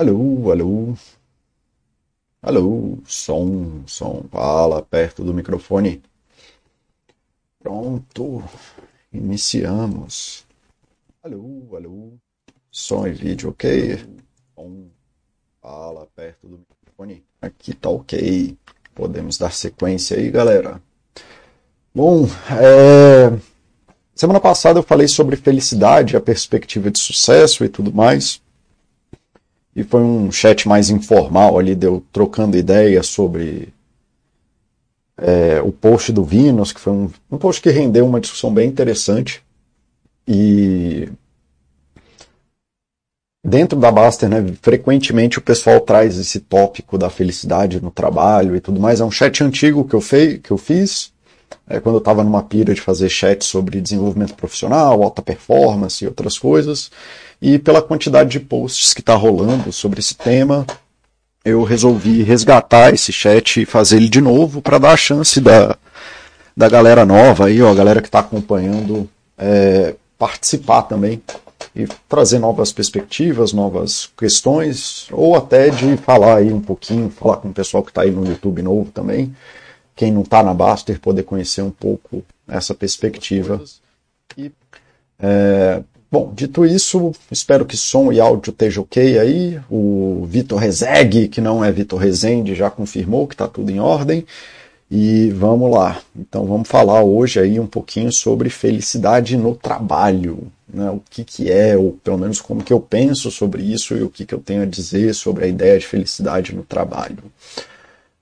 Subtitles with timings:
[0.00, 0.94] Alô, alô.
[2.40, 4.24] Alô, som, som.
[4.30, 6.02] Fala perto do microfone.
[7.58, 8.42] Pronto.
[9.12, 10.46] Iniciamos.
[11.22, 12.14] Alô, alô.
[12.70, 13.98] Som e vídeo, ok?
[15.60, 17.22] Fala perto do microfone.
[17.42, 18.56] Aqui tá ok.
[18.94, 20.80] Podemos dar sequência aí, galera.
[21.94, 22.24] Bom,
[22.58, 23.38] é...
[24.14, 28.40] semana passada eu falei sobre felicidade, a perspectiva de sucesso e tudo mais.
[29.80, 33.72] E foi um chat mais informal ali, deu trocando ideias sobre
[35.16, 38.68] é, o post do Vinos, que foi um, um post que rendeu uma discussão bem
[38.68, 39.42] interessante.
[40.28, 41.08] E
[43.42, 48.60] dentro da Baster, né, frequentemente o pessoal traz esse tópico da felicidade no trabalho e
[48.60, 49.00] tudo mais.
[49.00, 51.10] É um chat antigo que eu, fei, que eu fiz,
[51.66, 56.06] é, quando eu estava numa pira de fazer chat sobre desenvolvimento profissional, alta performance e
[56.06, 56.90] outras coisas.
[57.40, 60.66] E pela quantidade de posts que está rolando sobre esse tema,
[61.44, 65.76] eu resolvi resgatar esse chat e fazer ele de novo para dar a chance da,
[66.56, 71.22] da galera nova aí, ó, a galera que está acompanhando, é, participar também
[71.74, 77.48] e trazer novas perspectivas, novas questões, ou até de falar aí um pouquinho, falar com
[77.48, 79.34] o pessoal que está aí no YouTube novo também,
[79.94, 83.62] quem não está na Baster poder conhecer um pouco essa perspectiva.
[84.36, 84.50] E,
[85.18, 89.60] é, Bom, dito isso, espero que som e áudio esteja ok aí.
[89.70, 94.26] O Vitor Rezegue, que não é Vitor Rezende, já confirmou que está tudo em ordem.
[94.90, 96.00] E vamos lá.
[96.18, 100.50] Então vamos falar hoje aí um pouquinho sobre felicidade no trabalho.
[100.68, 100.90] Né?
[100.90, 104.10] O que, que é, ou pelo menos como que eu penso sobre isso e o
[104.10, 107.22] que, que eu tenho a dizer sobre a ideia de felicidade no trabalho.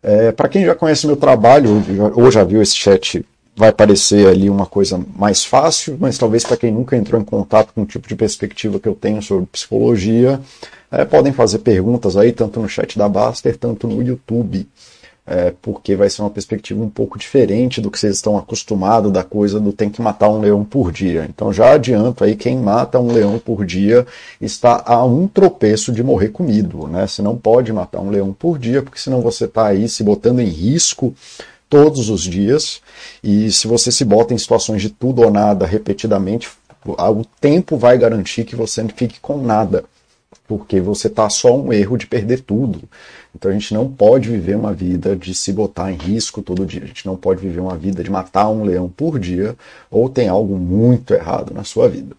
[0.02, 1.82] É, Para quem já conhece meu trabalho
[2.14, 3.24] ou já viu esse chat
[3.58, 7.74] vai parecer ali uma coisa mais fácil, mas talvez para quem nunca entrou em contato
[7.74, 10.40] com o tipo de perspectiva que eu tenho sobre psicologia,
[10.92, 14.64] é, podem fazer perguntas aí, tanto no chat da Baster, tanto no YouTube,
[15.26, 19.24] é, porque vai ser uma perspectiva um pouco diferente do que vocês estão acostumados da
[19.24, 21.26] coisa do tem que matar um leão por dia.
[21.28, 24.06] Então já adianto aí, quem mata um leão por dia
[24.40, 27.08] está a um tropeço de morrer comido, né?
[27.08, 30.38] Você não pode matar um leão por dia, porque senão você está aí se botando
[30.38, 31.12] em risco
[31.68, 32.80] todos os dias,
[33.22, 36.48] e se você se bota em situações de tudo ou nada repetidamente,
[36.84, 39.84] o tempo vai garantir que você não fique com nada,
[40.46, 42.82] porque você está só um erro de perder tudo.
[43.34, 46.82] Então a gente não pode viver uma vida de se botar em risco todo dia,
[46.82, 49.56] a gente não pode viver uma vida de matar um leão por dia,
[49.90, 52.16] ou tem algo muito errado na sua vida.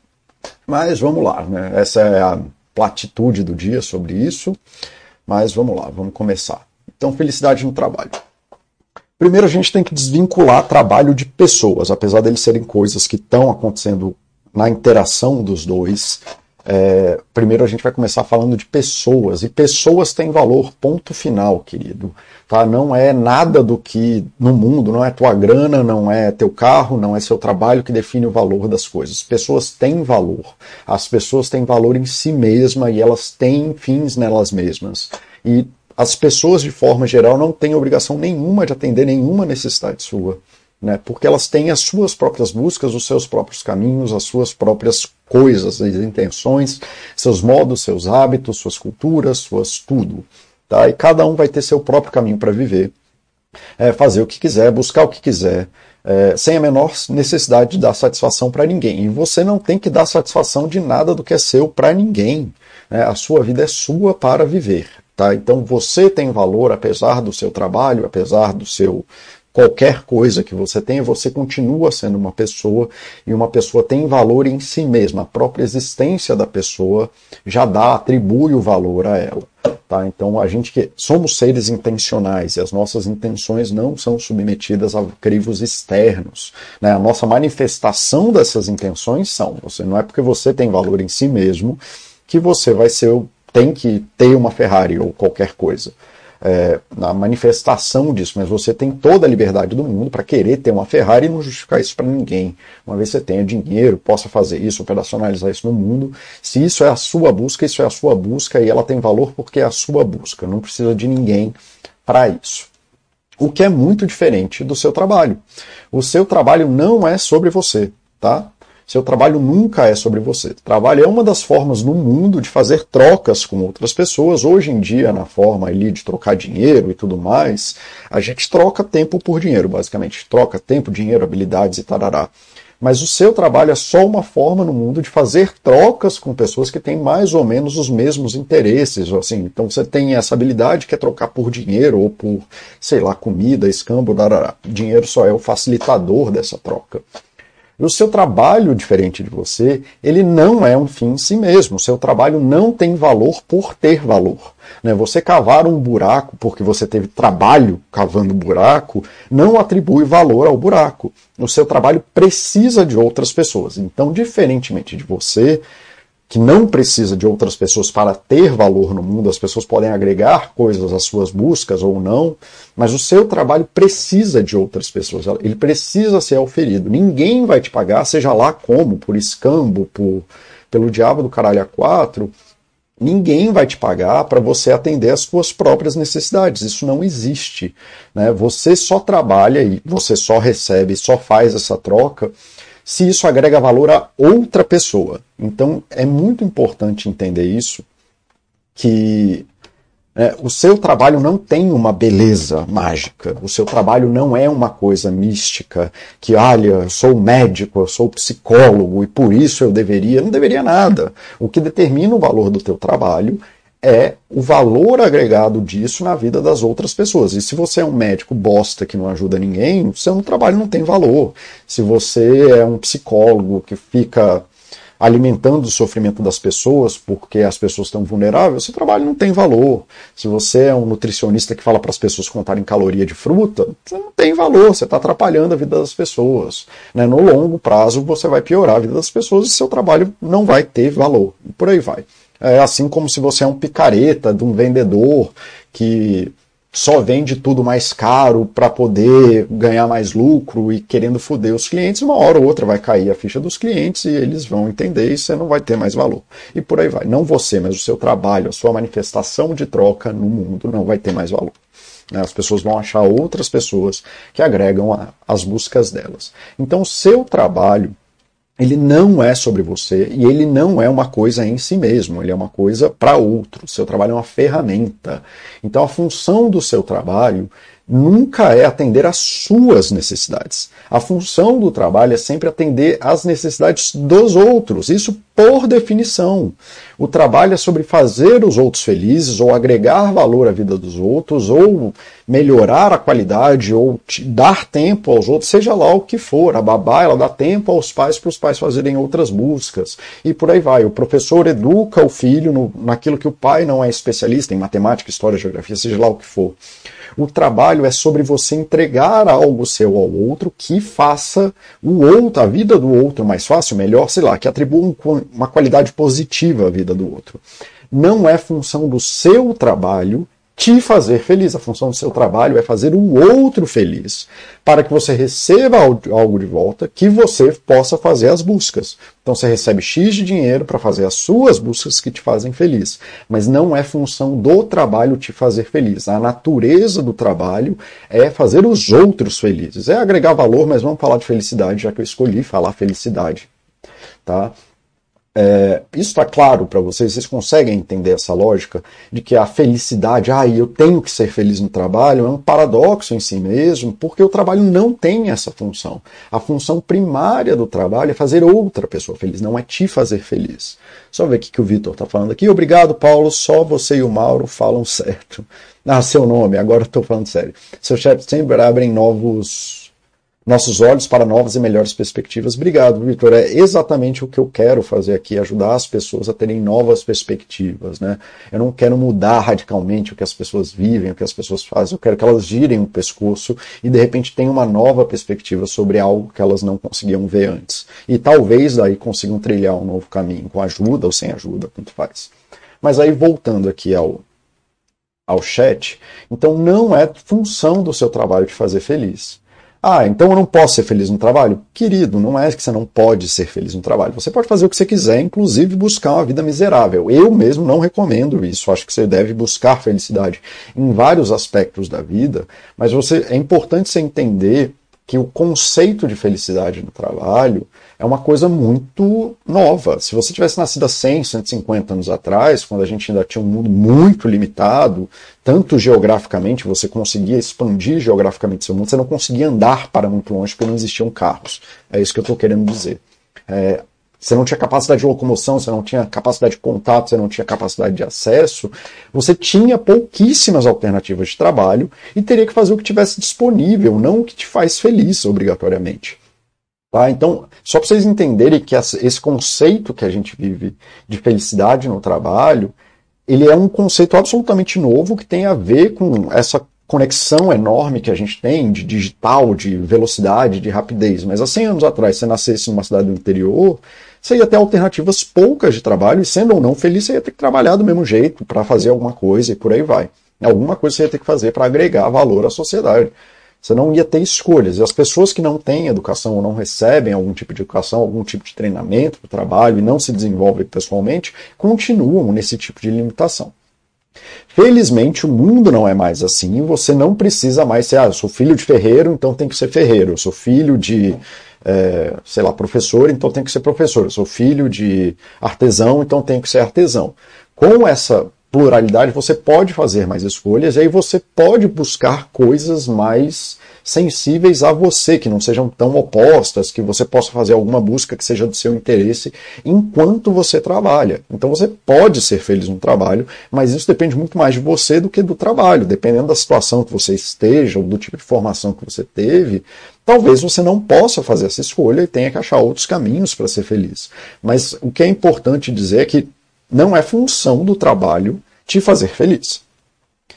[0.68, 1.72] Mas vamos lá, né?
[1.76, 2.40] essa é a
[2.76, 4.56] platitude do dia sobre isso,
[5.26, 6.66] mas vamos lá, vamos começar.
[6.96, 8.12] Então, felicidade no trabalho.
[9.20, 13.52] Primeiro, a gente tem que desvincular trabalho de pessoas, apesar deles serem coisas que estão
[13.52, 14.16] acontecendo
[14.54, 16.22] na interação dos dois.
[16.66, 21.60] É, primeiro, a gente vai começar falando de pessoas, e pessoas têm valor, ponto final,
[21.60, 22.16] querido.
[22.48, 22.66] Tá?
[22.66, 26.98] Não é nada do que no mundo, não é tua grana, não é teu carro,
[26.98, 29.22] não é seu trabalho que define o valor das coisas.
[29.22, 30.56] Pessoas têm valor.
[30.88, 35.10] As pessoas têm valor em si mesma e elas têm fins nelas mesmas.
[35.44, 35.68] E
[36.00, 40.40] as pessoas, de forma geral, não têm obrigação nenhuma de atender nenhuma necessidade sua,
[40.82, 40.98] né?
[41.04, 45.82] porque elas têm as suas próprias buscas, os seus próprios caminhos, as suas próprias coisas,
[45.82, 46.80] as intenções,
[47.18, 50.24] seus modos, seus hábitos, suas culturas, suas tudo.
[50.70, 50.88] Tá?
[50.88, 52.94] E cada um vai ter seu próprio caminho para viver,
[53.78, 55.68] é, fazer o que quiser, buscar o que quiser,
[56.06, 59.04] é, sem a menor necessidade de dar satisfação para ninguém.
[59.04, 62.54] E você não tem que dar satisfação de nada do que é seu para ninguém.
[62.90, 63.04] Né?
[63.04, 64.88] A sua vida é sua para viver.
[65.20, 65.36] Tá?
[65.36, 69.06] Então você tem valor apesar do seu trabalho, apesar do seu
[69.52, 72.88] qualquer coisa que você tenha, você continua sendo uma pessoa
[73.28, 75.24] e uma pessoa tem valor em si mesma.
[75.24, 77.10] A própria existência da pessoa
[77.46, 79.44] já dá, atribui o valor a ela.
[79.90, 80.08] Tá?
[80.08, 85.04] Então a gente que somos seres intencionais e as nossas intenções não são submetidas a
[85.20, 86.54] crivos externos.
[86.80, 86.94] Né?
[86.94, 91.28] A nossa manifestação dessas intenções são, você não é porque você tem valor em si
[91.28, 91.78] mesmo
[92.26, 95.92] que você vai ser o tem que ter uma Ferrari ou qualquer coisa.
[96.42, 100.72] É, na manifestação disso, mas você tem toda a liberdade do mundo para querer ter
[100.72, 102.56] uma Ferrari e não justificar isso para ninguém.
[102.88, 106.14] Uma vez você tenha dinheiro, possa fazer isso, operacionalizar isso no mundo.
[106.42, 109.34] Se isso é a sua busca, isso é a sua busca e ela tem valor
[109.34, 110.48] porque é a sua busca.
[110.48, 111.54] Não precisa de ninguém
[112.06, 112.68] para isso.
[113.38, 115.38] O que é muito diferente do seu trabalho.
[115.92, 118.50] O seu trabalho não é sobre você, tá?
[118.90, 120.52] Seu trabalho nunca é sobre você.
[120.66, 124.44] Trabalho é uma das formas no mundo de fazer trocas com outras pessoas.
[124.44, 127.76] Hoje em dia, na forma ali de trocar dinheiro e tudo mais,
[128.10, 130.26] a gente troca tempo por dinheiro, basicamente.
[130.28, 132.30] Troca tempo, dinheiro, habilidades e tarará.
[132.82, 136.72] Mas o seu trabalho é só uma forma no mundo de fazer trocas com pessoas
[136.72, 139.14] que têm mais ou menos os mesmos interesses.
[139.14, 139.42] Assim.
[139.42, 142.42] Então você tem essa habilidade que é trocar por dinheiro ou por,
[142.82, 144.56] sei lá, comida, escambo, darará.
[144.68, 147.04] Dinheiro só é o facilitador dessa troca.
[147.80, 151.78] O seu trabalho, diferente de você, ele não é um fim em si mesmo.
[151.78, 154.54] O seu trabalho não tem valor por ter valor.
[154.84, 154.94] Né?
[154.94, 161.14] Você cavar um buraco porque você teve trabalho cavando buraco, não atribui valor ao buraco.
[161.38, 163.78] O seu trabalho precisa de outras pessoas.
[163.78, 165.62] Então, diferentemente de você,
[166.30, 170.54] que não precisa de outras pessoas para ter valor no mundo, as pessoas podem agregar
[170.54, 172.36] coisas às suas buscas ou não,
[172.76, 176.88] mas o seu trabalho precisa de outras pessoas, ele precisa ser oferido.
[176.88, 180.22] Ninguém vai te pagar, seja lá como, por escambo, por,
[180.70, 182.32] pelo diabo do caralho a quatro,
[183.02, 186.62] ninguém vai te pagar para você atender às suas próprias necessidades.
[186.62, 187.74] Isso não existe.
[188.14, 188.32] Né?
[188.34, 192.32] Você só trabalha e você só recebe, só faz essa troca
[192.90, 195.22] se isso agrega valor a outra pessoa.
[195.38, 197.84] Então é muito importante entender isso,
[198.74, 199.46] que
[200.16, 204.72] é, o seu trabalho não tem uma beleza mágica, o seu trabalho não é uma
[204.72, 210.20] coisa mística, que, olha, eu sou médico, eu sou psicólogo e por isso eu deveria.
[210.20, 211.14] Não deveria nada.
[211.40, 213.40] O que determina o valor do teu trabalho
[213.82, 217.34] é o valor agregado disso na vida das outras pessoas.
[217.34, 220.84] E se você é um médico bosta que não ajuda ninguém, seu trabalho não tem
[220.84, 221.34] valor.
[221.66, 224.44] Se você é um psicólogo que fica
[225.00, 229.86] alimentando o sofrimento das pessoas porque as pessoas estão vulneráveis, seu trabalho não tem valor.
[230.14, 233.98] Se você é um nutricionista que fala para as pessoas contarem caloria de fruta, você
[233.98, 236.68] não tem valor, você está atrapalhando a vida das pessoas.
[236.94, 237.08] Né?
[237.08, 240.64] No longo prazo, você vai piorar a vida das pessoas e seu trabalho não vai
[240.64, 241.34] ter valor.
[241.48, 242.04] E por aí vai.
[242.40, 245.32] É assim como se você é um picareta de um vendedor
[245.74, 246.32] que
[246.72, 252.02] só vende tudo mais caro para poder ganhar mais lucro e querendo foder os clientes,
[252.02, 255.18] uma hora ou outra vai cair a ficha dos clientes e eles vão entender e
[255.18, 256.22] você não vai ter mais valor.
[256.54, 257.06] E por aí vai.
[257.06, 261.00] Não você, mas o seu trabalho, a sua manifestação de troca no mundo não vai
[261.00, 261.54] ter mais valor.
[262.12, 262.22] Né?
[262.22, 264.04] As pessoas vão achar outras pessoas
[264.34, 266.32] que agregam as buscas delas.
[266.58, 267.96] Então, o seu trabalho
[268.60, 272.32] ele não é sobre você e ele não é uma coisa em si mesmo, ele
[272.32, 273.66] é uma coisa para outro.
[273.66, 275.24] Seu trabalho é uma ferramenta.
[275.64, 277.50] Então a função do seu trabalho
[277.90, 280.70] nunca é atender às suas necessidades.
[280.92, 286.54] A função do trabalho é sempre atender às necessidades dos outros, isso por definição.
[286.98, 291.50] O trabalho é sobre fazer os outros felizes, ou agregar valor à vida dos outros,
[291.50, 291.94] ou
[292.28, 296.56] melhorar a qualidade, ou dar tempo aos outros, seja lá o que for.
[296.56, 299.98] A babá, ela dá tempo aos pais para os pais fazerem outras buscas.
[300.24, 300.86] E por aí vai.
[300.86, 305.10] O professor educa o filho no, naquilo que o pai não é especialista, em matemática,
[305.10, 306.54] história, geografia, seja lá o que for.
[307.18, 312.46] O trabalho é sobre você entregar algo seu ao outro que faça o outro, a
[312.46, 314.96] vida do outro mais fácil, melhor, sei lá, que atribua
[315.34, 317.40] uma qualidade positiva à vida do outro.
[317.92, 320.28] Não é função do seu trabalho
[320.60, 321.56] te fazer feliz.
[321.56, 324.28] A função do seu trabalho é fazer o outro feliz,
[324.64, 328.98] para que você receba algo de volta que você possa fazer as buscas.
[329.22, 333.00] Então você recebe X de dinheiro para fazer as suas buscas que te fazem feliz,
[333.30, 336.10] mas não é função do trabalho te fazer feliz.
[336.10, 337.78] A natureza do trabalho
[338.10, 339.88] é fazer os outros felizes.
[339.88, 343.48] É agregar valor, mas vamos falar de felicidade, já que eu escolhi falar felicidade.
[344.26, 344.52] Tá?
[345.42, 347.14] É, isso está claro para vocês?
[347.14, 351.62] Vocês conseguem entender essa lógica de que a felicidade, ah, eu tenho que ser feliz
[351.62, 356.02] no trabalho, é um paradoxo em si mesmo, porque o trabalho não tem essa função.
[356.30, 360.78] A função primária do trabalho é fazer outra pessoa feliz, não é te fazer feliz.
[361.10, 362.50] Só ver o que, o Vitor está falando aqui.
[362.50, 365.46] Obrigado, Paulo, só você e o Mauro falam certo.
[365.92, 367.52] Ah, seu nome, agora estou falando sério.
[367.82, 369.79] Seu chat sempre abrem novos
[370.50, 372.56] nossos olhos para novas e melhores perspectivas.
[372.56, 373.34] Obrigado, Vitor.
[373.34, 378.00] É exatamente o que eu quero fazer aqui, ajudar as pessoas a terem novas perspectivas.
[378.00, 378.18] Né?
[378.52, 381.94] Eu não quero mudar radicalmente o que as pessoas vivem, o que as pessoas fazem.
[381.94, 386.00] Eu quero que elas girem o pescoço e de repente tenham uma nova perspectiva sobre
[386.00, 387.86] algo que elas não conseguiam ver antes.
[388.08, 392.32] E talvez daí consigam trilhar um novo caminho, com ajuda ou sem ajuda, tanto faz.
[392.82, 394.22] Mas aí voltando aqui ao,
[395.28, 396.00] ao chat,
[396.32, 399.40] então não é função do seu trabalho te fazer feliz.
[399.82, 401.62] Ah, então eu não posso ser feliz no trabalho?
[401.74, 404.14] Querido, não é que você não pode ser feliz no trabalho.
[404.14, 407.10] Você pode fazer o que você quiser, inclusive buscar uma vida miserável.
[407.10, 408.72] Eu mesmo não recomendo isso.
[408.72, 410.42] Acho que você deve buscar felicidade
[410.76, 412.46] em vários aspectos da vida,
[412.76, 414.76] mas você é importante você entender
[415.10, 417.66] que o conceito de felicidade no trabalho
[417.98, 420.00] é uma coisa muito nova.
[420.00, 423.48] Se você tivesse nascido há 100, 150 anos atrás, quando a gente ainda tinha um
[423.48, 425.10] mundo muito limitado,
[425.44, 430.54] tanto geograficamente, você conseguia expandir geograficamente seu mundo, você não conseguia andar para muito longe
[430.54, 431.60] porque não existiam carros.
[431.92, 433.02] É isso que eu estou querendo dizer.
[433.48, 433.82] É,
[434.20, 437.46] você não tinha capacidade de locomoção, você não tinha capacidade de contato, você não tinha
[437.46, 438.70] capacidade de acesso,
[439.14, 444.20] você tinha pouquíssimas alternativas de trabalho e teria que fazer o que tivesse disponível, não
[444.20, 446.18] o que te faz feliz, obrigatoriamente.
[446.92, 447.10] Tá?
[447.10, 450.76] Então, só para vocês entenderem que esse conceito que a gente vive
[451.08, 452.74] de felicidade no trabalho,
[453.28, 458.10] ele é um conceito absolutamente novo que tem a ver com essa conexão enorme que
[458.10, 461.24] a gente tem de digital, de velocidade, de rapidez.
[461.24, 463.80] Mas há 100 anos atrás, se você nascesse numa cidade do interior,
[464.22, 467.32] você ia ter alternativas poucas de trabalho e, sendo ou não feliz, você ia ter
[467.32, 470.10] que trabalhar do mesmo jeito para fazer alguma coisa e por aí vai.
[470.42, 473.12] Alguma coisa você ia ter que fazer para agregar valor à sociedade.
[473.62, 474.78] Você não ia ter escolhas.
[474.78, 478.24] E as pessoas que não têm educação ou não recebem algum tipo de educação, algum
[478.24, 482.90] tipo de treinamento para o trabalho e não se desenvolvem pessoalmente, continuam nesse tipo de
[482.90, 483.52] limitação.
[484.48, 488.30] Felizmente o mundo não é mais assim, você não precisa mais ser, ah, eu sou
[488.30, 491.16] filho de ferreiro, então tem que ser ferreiro, eu sou filho de,
[491.64, 496.22] é, sei lá, professor, então tem que ser professor, eu sou filho de artesão, então
[496.22, 497.14] tem que ser artesão.
[497.56, 503.58] Com essa pluralidade, você pode fazer mais escolhas e aí você pode buscar coisas mais
[503.84, 508.26] sensíveis a você, que não sejam tão opostas, que você possa fazer alguma busca que
[508.26, 509.32] seja do seu interesse
[509.64, 511.22] enquanto você trabalha.
[511.32, 515.10] Então você pode ser feliz no trabalho, mas isso depende muito mais de você do
[515.10, 515.86] que do trabalho.
[515.86, 519.64] Dependendo da situação que você esteja, ou do tipo de formação que você teve,
[520.06, 523.64] talvez você não possa fazer essa escolha e tenha que achar outros caminhos para ser
[523.64, 524.10] feliz.
[524.42, 526.28] Mas o que é importante dizer é que
[526.72, 529.62] não é função do trabalho te fazer feliz.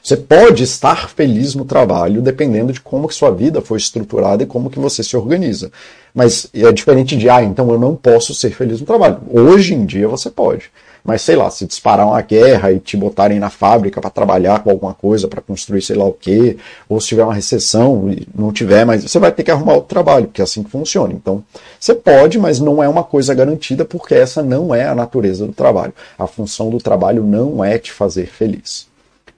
[0.02, 4.46] Você pode estar feliz no trabalho dependendo de como que sua vida foi estruturada e
[4.46, 5.70] como que você se organiza.
[6.12, 9.20] Mas é diferente de, ah, então eu não posso ser feliz no trabalho.
[9.30, 10.70] Hoje em dia você pode.
[11.04, 14.70] Mas sei lá, se disparar uma guerra e te botarem na fábrica para trabalhar com
[14.70, 16.56] alguma coisa, para construir sei lá o quê,
[16.88, 19.88] ou se tiver uma recessão e não tiver, mas você vai ter que arrumar outro
[19.88, 21.12] trabalho, porque é assim que funciona.
[21.12, 21.42] Então,
[21.78, 25.52] você pode, mas não é uma coisa garantida, porque essa não é a natureza do
[25.52, 25.92] trabalho.
[26.18, 28.91] A função do trabalho não é te fazer feliz.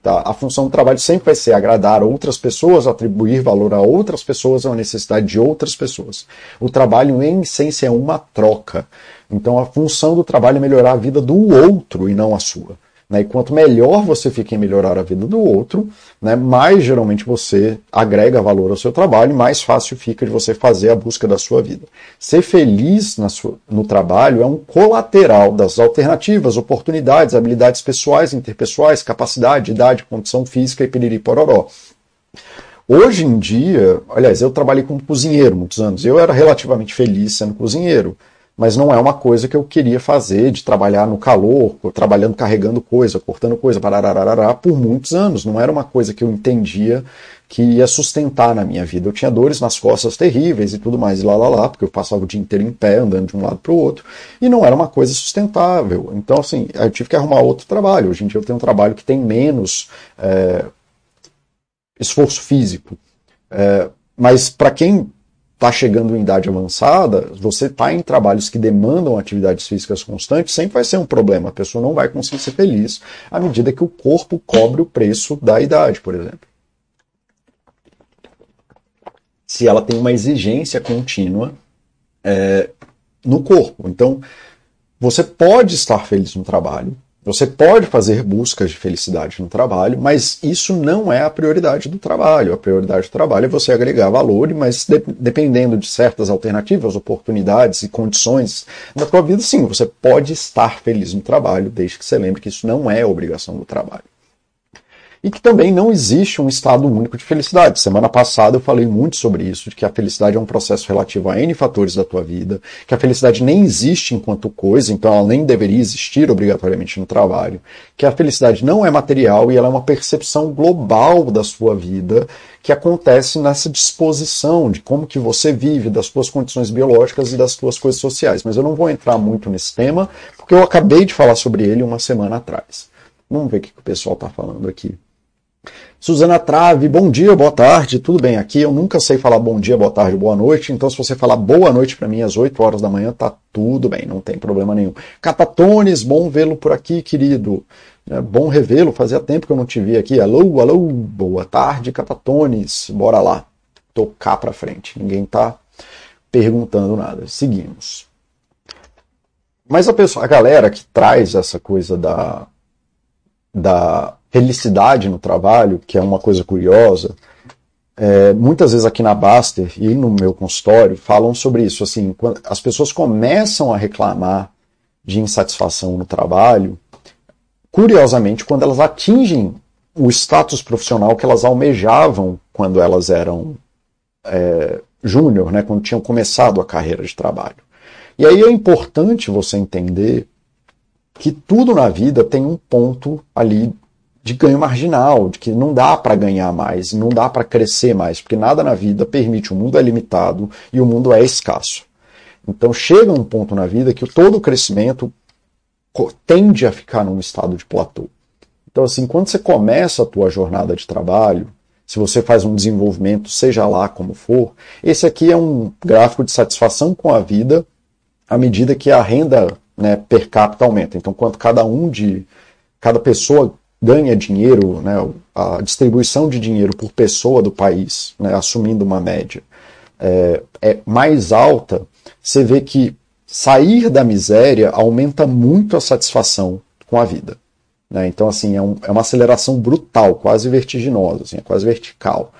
[0.05, 0.21] Tá?
[0.23, 4.63] A função do trabalho sempre vai ser agradar outras pessoas, atribuir valor a outras pessoas,
[4.63, 6.27] a necessidade de outras pessoas.
[6.59, 8.85] O trabalho, em essência, é uma troca.
[9.31, 12.77] Então, a função do trabalho é melhorar a vida do outro e não a sua.
[13.09, 13.21] Né?
[13.21, 15.87] E quanto melhor você fica em melhorar a vida do outro,
[16.21, 20.89] né, mais geralmente você agrega valor ao seu trabalho, mais fácil fica de você fazer
[20.89, 21.85] a busca da sua vida.
[22.19, 29.71] Ser feliz sua, no trabalho é um colateral das alternativas, oportunidades, habilidades pessoais, interpessoais, capacidade,
[29.71, 31.67] idade, condição física e piriri pororó.
[32.87, 36.05] Hoje em dia, aliás, eu trabalhei como cozinheiro muitos anos.
[36.05, 38.15] Eu era relativamente feliz sendo cozinheiro
[38.57, 42.79] mas não é uma coisa que eu queria fazer, de trabalhar no calor, trabalhando, carregando
[42.79, 45.43] coisa, cortando coisa, parararará, por muitos anos.
[45.43, 47.03] Não era uma coisa que eu entendia
[47.49, 49.09] que ia sustentar na minha vida.
[49.09, 51.89] Eu tinha dores nas costas terríveis e tudo mais, e lá, lá, lá, porque eu
[51.89, 54.05] passava o dia inteiro em pé, andando de um lado para o outro,
[54.41, 56.11] e não era uma coisa sustentável.
[56.15, 58.09] Então, assim, eu tive que arrumar outro trabalho.
[58.09, 60.65] Hoje em dia eu tenho um trabalho que tem menos é,
[61.99, 62.97] esforço físico.
[63.51, 65.11] É, mas para quem
[65.65, 70.75] está chegando em idade avançada, você está em trabalhos que demandam atividades físicas constantes, sempre
[70.75, 71.49] vai ser um problema.
[71.49, 75.37] A pessoa não vai conseguir ser feliz à medida que o corpo cobre o preço
[75.41, 76.47] da idade, por exemplo.
[79.47, 81.53] Se ela tem uma exigência contínua
[82.23, 82.69] é,
[83.25, 83.89] no corpo.
[83.89, 84.21] Então,
[84.99, 86.95] você pode estar feliz no trabalho,
[87.25, 91.97] você pode fazer buscas de felicidade no trabalho, mas isso não é a prioridade do
[91.97, 92.53] trabalho.
[92.53, 97.81] A prioridade do trabalho é você agregar valor, mas de, dependendo de certas alternativas, oportunidades
[97.81, 102.19] e condições da tua vida, sim, você pode estar feliz no trabalho, desde que você
[102.19, 104.03] lembre que isso não é obrigação do trabalho
[105.25, 107.79] e que também não existe um estado único de felicidade.
[107.79, 111.31] Semana passada eu falei muito sobre isso, de que a felicidade é um processo relativo
[111.31, 115.27] a N fatores da tua vida, que a felicidade nem existe enquanto coisa, então ela
[115.27, 117.59] nem deveria existir obrigatoriamente no trabalho,
[117.97, 122.27] que a felicidade não é material e ela é uma percepção global da sua vida
[122.61, 127.53] que acontece nessa disposição de como que você vive, das suas condições biológicas e das
[127.53, 128.43] suas coisas sociais.
[128.43, 131.81] Mas eu não vou entrar muito nesse tema, porque eu acabei de falar sobre ele
[131.81, 132.89] uma semana atrás.
[133.27, 134.95] Vamos ver o que o pessoal está falando aqui.
[135.99, 138.61] Suzana Trave, bom dia, boa tarde, tudo bem aqui?
[138.61, 141.71] Eu nunca sei falar bom dia, boa tarde, boa noite, então se você falar boa
[141.73, 144.93] noite para mim às 8 horas da manhã, tá tudo bem, não tem problema nenhum.
[145.21, 147.65] Catatones, bom vê-lo por aqui, querido.
[148.09, 150.19] É bom revê-lo, fazia tempo que eu não te vi aqui.
[150.21, 153.45] Alô, alô, boa tarde, Catatones, bora lá.
[153.95, 154.99] tocar para frente.
[154.99, 155.57] Ninguém está
[156.31, 157.27] perguntando nada.
[157.27, 158.05] Seguimos.
[159.67, 162.45] Mas a pessoa, a galera que traz essa coisa da,
[163.53, 167.15] da felicidade no trabalho, que é uma coisa curiosa,
[167.95, 171.85] é, muitas vezes aqui na Baster e no meu consultório falam sobre isso.
[171.85, 174.51] Assim, quando as pessoas começam a reclamar
[175.05, 176.77] de insatisfação no trabalho,
[177.71, 179.55] curiosamente, quando elas atingem
[179.95, 183.55] o status profissional que elas almejavam quando elas eram
[184.25, 187.63] é, júnior, né, quando tinham começado a carreira de trabalho.
[188.19, 190.27] E aí é importante você entender
[191.13, 193.73] que tudo na vida tem um ponto ali
[194.25, 198.19] de ganho marginal, de que não dá para ganhar mais, não dá para crescer mais,
[198.19, 201.83] porque nada na vida permite, o mundo é limitado e o mundo é escasso.
[202.47, 205.13] Então chega um ponto na vida que todo o crescimento
[206.25, 208.09] tende a ficar num estado de platô.
[208.71, 211.47] Então assim, quando você começa a tua jornada de trabalho,
[211.85, 214.53] se você faz um desenvolvimento, seja lá como for,
[214.83, 217.63] esse aqui é um gráfico de satisfação com a vida
[218.27, 220.97] à medida que a renda né, per capita aumenta.
[220.97, 222.25] Então, quanto cada um de
[222.81, 223.53] cada pessoa
[223.85, 229.43] ganha dinheiro, né, a distribuição de dinheiro por pessoa do país, né, assumindo uma média,
[229.99, 231.83] é, é mais alta,
[232.21, 232.95] você vê que
[233.27, 237.37] sair da miséria aumenta muito a satisfação com a vida.
[237.89, 238.07] Né?
[238.07, 242.33] Então, assim, é, um, é, uma aceleração brutal, quase vertiginosa, assim, é quase vertical.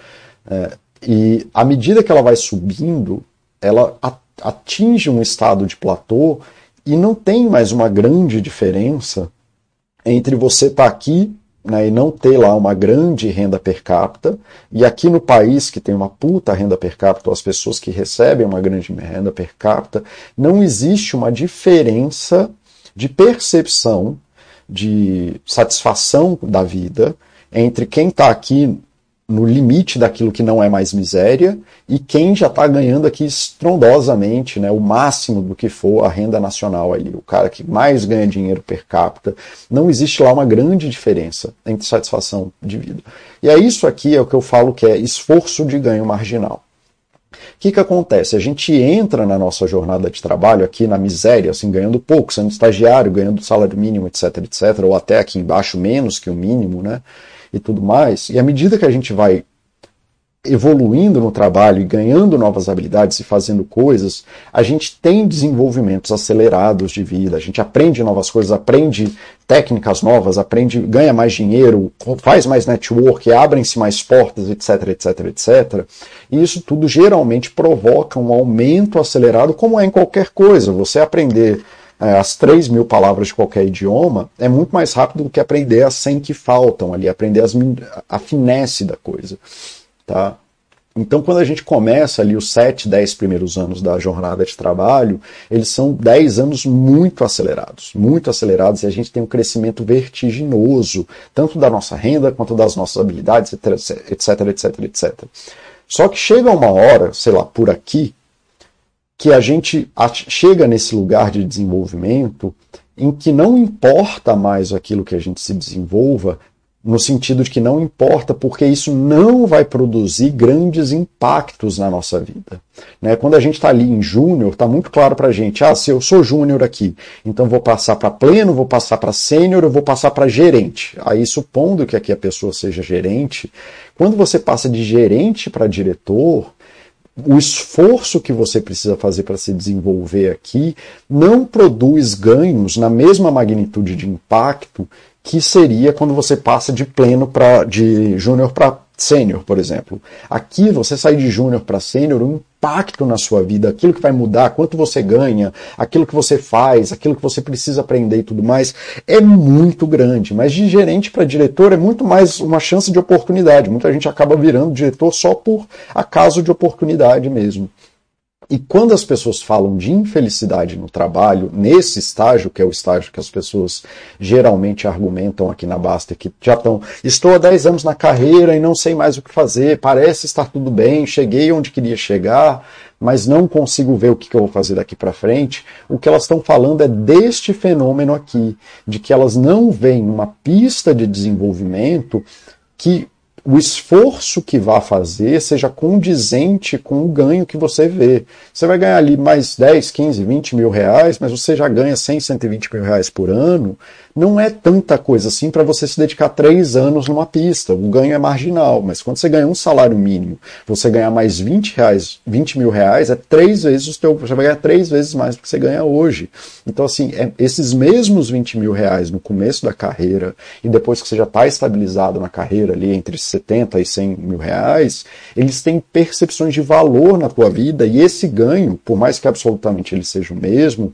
[0.50, 0.72] É,
[1.08, 3.24] e à medida que ela vai subindo,
[3.62, 3.98] ela
[4.42, 6.40] atinge um estado de platô
[6.86, 9.32] e não tem mais uma grande diferença
[10.06, 14.38] entre você estar tá aqui né, e não ter lá uma grande renda per capita,
[14.72, 18.46] e aqui no país que tem uma puta renda per capita, as pessoas que recebem
[18.46, 20.04] uma grande renda per capita,
[20.38, 22.52] não existe uma diferença
[22.96, 24.18] de percepção
[24.70, 27.16] de satisfação da vida
[27.52, 28.80] entre quem está aqui
[29.28, 31.58] no limite daquilo que não é mais miséria
[31.90, 36.40] e quem já está ganhando aqui estrondosamente né, o máximo do que for a renda
[36.40, 39.36] nacional ali, o cara que mais ganha dinheiro per capita.
[39.70, 43.02] Não existe lá uma grande diferença entre satisfação de vida.
[43.42, 46.64] E é isso aqui é o que eu falo que é esforço de ganho marginal.
[47.32, 48.36] O que, que acontece?
[48.36, 52.50] A gente entra na nossa jornada de trabalho aqui na miséria, assim, ganhando pouco, sendo
[52.50, 57.02] estagiário, ganhando salário mínimo, etc, etc, ou até aqui embaixo menos que o mínimo, né?
[57.56, 58.30] E tudo mais.
[58.30, 59.46] E à medida que a gente vai
[60.46, 66.92] evoluindo no trabalho e ganhando novas habilidades e fazendo coisas, a gente tem desenvolvimentos acelerados
[66.92, 72.46] de vida, a gente aprende novas coisas, aprende técnicas novas, aprende, ganha mais dinheiro, faz
[72.46, 75.86] mais network, abrem-se mais portas, etc, etc, etc.
[76.32, 80.72] E isso tudo geralmente provoca um aumento acelerado, como é em qualquer coisa.
[80.72, 81.64] Você aprender
[82.00, 85.96] as 3 mil palavras de qualquer idioma é muito mais rápido do que aprender as
[85.96, 87.54] 100 que faltam ali, aprender as,
[88.08, 89.38] a finesse da coisa.
[90.06, 90.38] Tá?
[90.98, 95.20] Então, quando a gente começa ali os 7, 10 primeiros anos da jornada de trabalho,
[95.52, 101.06] eles são 10 anos muito acelerados, muito acelerados, e a gente tem um crescimento vertiginoso,
[101.34, 105.14] tanto da nossa renda quanto das nossas habilidades, etc, etc, etc, etc.
[105.86, 108.16] Só que chega uma hora, sei lá, por aqui,
[109.18, 109.90] que a gente
[110.28, 112.54] chega nesse lugar de desenvolvimento
[112.98, 116.40] em que não importa mais aquilo que a gente se desenvolva,
[116.86, 122.20] no sentido de que não importa porque isso não vai produzir grandes impactos na nossa
[122.20, 122.62] vida.
[123.02, 123.16] Né?
[123.16, 125.90] Quando a gente está ali em júnior, está muito claro para a gente, ah, se
[125.90, 129.82] eu sou júnior aqui, então vou passar para pleno, vou passar para sênior, eu vou
[129.82, 130.96] passar para gerente.
[131.04, 133.52] Aí, supondo que aqui a pessoa seja gerente,
[133.96, 136.54] quando você passa de gerente para diretor,
[137.24, 140.76] o esforço que você precisa fazer para se desenvolver aqui
[141.10, 144.88] não produz ganhos na mesma magnitude de impacto
[145.24, 150.02] que seria quando você passa de pleno para de júnior para sênior, por exemplo.
[150.30, 154.12] Aqui você sai de júnior para sênior, o impacto na sua vida, aquilo que vai
[154.12, 158.42] mudar, quanto você ganha, aquilo que você faz, aquilo que você precisa aprender e tudo
[158.42, 158.74] mais,
[159.06, 160.34] é muito grande.
[160.34, 163.70] Mas de gerente para diretor é muito mais uma chance de oportunidade.
[163.70, 167.70] Muita gente acaba virando diretor só por acaso de oportunidade mesmo.
[168.50, 173.12] E quando as pessoas falam de infelicidade no trabalho, nesse estágio, que é o estágio
[173.12, 173.84] que as pessoas
[174.20, 178.60] geralmente argumentam aqui na Basta, que já estão, estou há 10 anos na carreira e
[178.60, 182.68] não sei mais o que fazer, parece estar tudo bem, cheguei onde queria chegar,
[183.00, 185.66] mas não consigo ver o que eu vou fazer daqui para frente.
[185.90, 188.56] O que elas estão falando é deste fenômeno aqui,
[188.88, 192.24] de que elas não veem uma pista de desenvolvimento
[192.78, 193.08] que
[193.46, 198.26] o esforço que vá fazer seja condizente com o ganho que você vê.
[198.52, 202.22] Você vai ganhar ali mais 10, 15, 20 mil reais, mas você já ganha 100,
[202.22, 203.78] 120 mil reais por ano.
[204.18, 207.74] Não é tanta coisa assim para você se dedicar três anos numa pista.
[207.74, 211.76] O ganho é marginal, mas quando você ganha um salário mínimo, você ganhar mais 20,
[211.76, 214.16] reais, 20 mil reais, é três vezes o teu.
[214.16, 216.30] Você vai ganhar três vezes mais do que você ganha hoje.
[216.66, 221.10] Então, assim, é, esses mesmos 20 mil reais no começo da carreira e depois que
[221.10, 225.04] você já está estabilizado na carreira ali entre 70 e 100 mil reais,
[225.36, 229.94] eles têm percepções de valor na tua vida e esse ganho, por mais que absolutamente
[229.94, 230.94] ele seja o mesmo,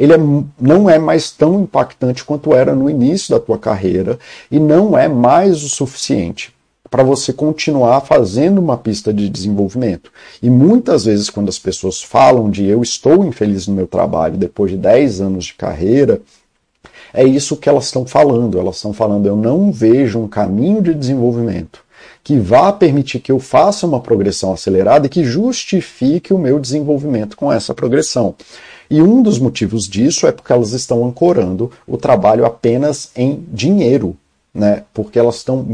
[0.00, 0.18] ele é,
[0.58, 4.18] não é mais tão impactante quanto era no início da tua carreira
[4.50, 6.54] e não é mais o suficiente
[6.90, 10.10] para você continuar fazendo uma pista de desenvolvimento.
[10.42, 14.70] E muitas vezes, quando as pessoas falam de eu estou infeliz no meu trabalho depois
[14.70, 16.20] de 10 anos de carreira,
[17.12, 18.58] é isso que elas estão falando.
[18.58, 21.80] Elas estão falando, eu não vejo um caminho de desenvolvimento
[22.22, 27.36] que vá permitir que eu faça uma progressão acelerada e que justifique o meu desenvolvimento
[27.36, 28.34] com essa progressão.
[28.90, 34.16] E um dos motivos disso é porque elas estão ancorando o trabalho apenas em dinheiro,
[34.52, 34.82] né?
[34.92, 35.64] Porque elas estão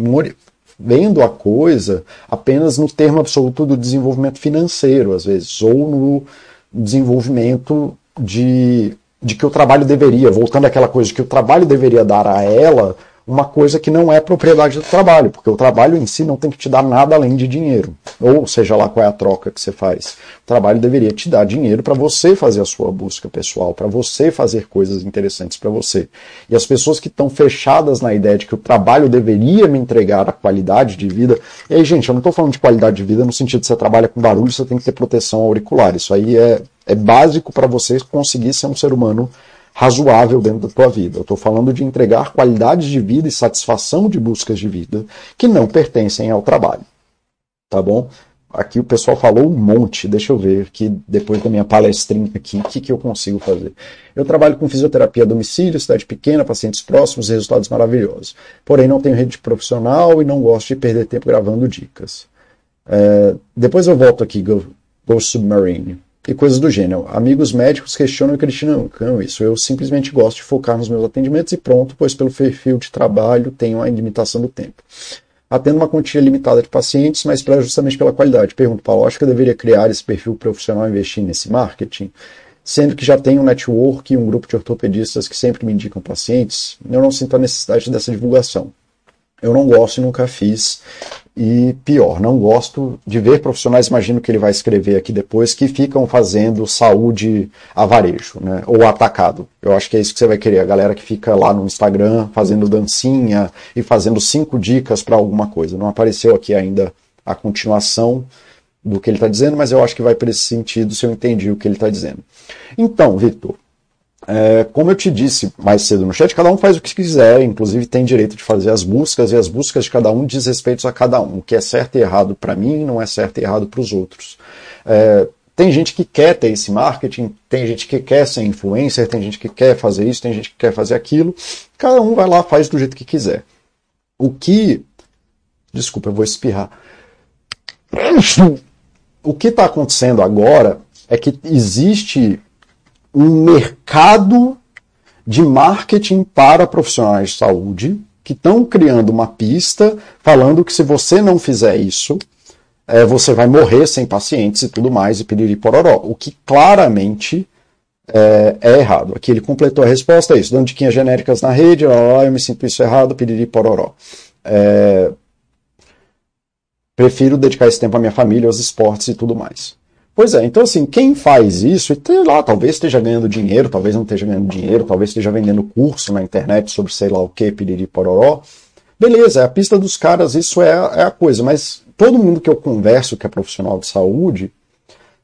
[0.78, 6.22] vendo a coisa apenas no termo absoluto do desenvolvimento financeiro, às vezes, ou no
[6.70, 12.04] desenvolvimento de, de que o trabalho deveria, voltando àquela coisa de que o trabalho deveria
[12.04, 16.06] dar a ela uma coisa que não é propriedade do trabalho, porque o trabalho em
[16.06, 17.92] si não tem que te dar nada além de dinheiro.
[18.20, 20.16] Ou seja lá qual é a troca que você faz.
[20.44, 24.30] O trabalho deveria te dar dinheiro para você fazer a sua busca pessoal, para você
[24.30, 26.08] fazer coisas interessantes para você.
[26.48, 30.28] E as pessoas que estão fechadas na ideia de que o trabalho deveria me entregar
[30.28, 31.36] a qualidade de vida.
[31.68, 33.74] E aí, gente, eu não estou falando de qualidade de vida no sentido de você
[33.74, 35.96] trabalha com barulho, você tem que ter proteção auricular.
[35.96, 39.28] Isso aí é, é básico para você conseguir ser um ser humano
[39.78, 41.18] razoável dentro da tua vida.
[41.18, 45.04] Eu estou falando de entregar qualidades de vida e satisfação de buscas de vida
[45.36, 46.80] que não pertencem ao trabalho.
[47.68, 48.08] Tá bom?
[48.48, 50.08] Aqui o pessoal falou um monte.
[50.08, 53.74] Deixa eu ver aqui, depois da minha palestrinha aqui, o que, que eu consigo fazer.
[54.14, 58.34] Eu trabalho com fisioterapia a domicílio, cidade pequena, pacientes próximos, resultados maravilhosos.
[58.64, 62.26] Porém, não tenho rede profissional e não gosto de perder tempo gravando dicas.
[62.88, 64.64] É, depois eu volto aqui, Go,
[65.06, 67.06] Go Submarine e coisas do gênero.
[67.08, 69.42] Amigos médicos questionam e criticam isso.
[69.42, 73.50] Eu simplesmente gosto de focar nos meus atendimentos e pronto, pois pelo perfil de trabalho
[73.50, 74.82] tenho a limitação do tempo.
[75.48, 78.54] Atendo uma quantia limitada de pacientes, mas justamente pela qualidade.
[78.54, 82.10] Pergunto, Paulo, acho que eu deveria criar esse perfil profissional e investir nesse marketing?
[82.64, 86.02] Sendo que já tenho um network e um grupo de ortopedistas que sempre me indicam
[86.02, 88.72] pacientes, eu não sinto a necessidade dessa divulgação.
[89.42, 90.80] Eu não gosto e nunca fiz.
[91.36, 95.68] E pior, não gosto de ver profissionais, imagino que ele vai escrever aqui depois, que
[95.68, 98.62] ficam fazendo saúde a varejo, né?
[98.66, 99.46] Ou atacado.
[99.60, 100.60] Eu acho que é isso que você vai querer.
[100.60, 105.48] A galera que fica lá no Instagram fazendo dancinha e fazendo cinco dicas para alguma
[105.48, 105.76] coisa.
[105.76, 106.90] Não apareceu aqui ainda
[107.24, 108.24] a continuação
[108.82, 111.10] do que ele está dizendo, mas eu acho que vai para esse sentido se eu
[111.10, 112.20] entendi o que ele está dizendo.
[112.78, 113.56] Então, Victor,
[114.26, 117.42] é, como eu te disse mais cedo no chat, cada um faz o que quiser,
[117.42, 120.86] inclusive tem direito de fazer as buscas, e as buscas de cada um diz respeito
[120.88, 121.38] a cada um.
[121.38, 123.92] O que é certo e errado para mim não é certo e errado para os
[123.92, 124.36] outros.
[124.84, 129.22] É, tem gente que quer ter esse marketing, tem gente que quer ser influencer, tem
[129.22, 131.34] gente que quer fazer isso, tem gente que quer fazer aquilo.
[131.78, 133.44] Cada um vai lá faz do jeito que quiser.
[134.18, 134.84] O que.
[135.72, 136.70] Desculpa, eu vou espirrar.
[139.22, 142.40] O que está acontecendo agora é que existe
[143.16, 144.58] um mercado
[145.26, 151.22] de marketing para profissionais de saúde que estão criando uma pista falando que se você
[151.22, 152.18] não fizer isso,
[152.86, 155.98] é, você vai morrer sem pacientes e tudo mais, e piriri pororó.
[156.04, 157.48] O que claramente
[158.06, 159.14] é, é, errado.
[159.16, 162.38] Aqui ele completou a resposta, é isso, dando diquinhas genéricas na rede, lá, eu me
[162.38, 163.94] sinto isso errado, piriri pororó.
[164.44, 165.10] É,
[166.94, 169.74] prefiro dedicar esse tempo à minha família, aos esportes e tudo mais.
[170.16, 174.00] Pois é, então assim, quem faz isso, e lá, talvez esteja ganhando dinheiro, talvez não
[174.00, 177.86] esteja ganhando dinheiro, talvez esteja vendendo curso na internet sobre sei lá o que, piriri
[177.86, 178.40] pororó.
[178.98, 182.48] Beleza, é a pista dos caras, isso é, é a coisa, mas todo mundo que
[182.48, 184.50] eu converso que é profissional de saúde,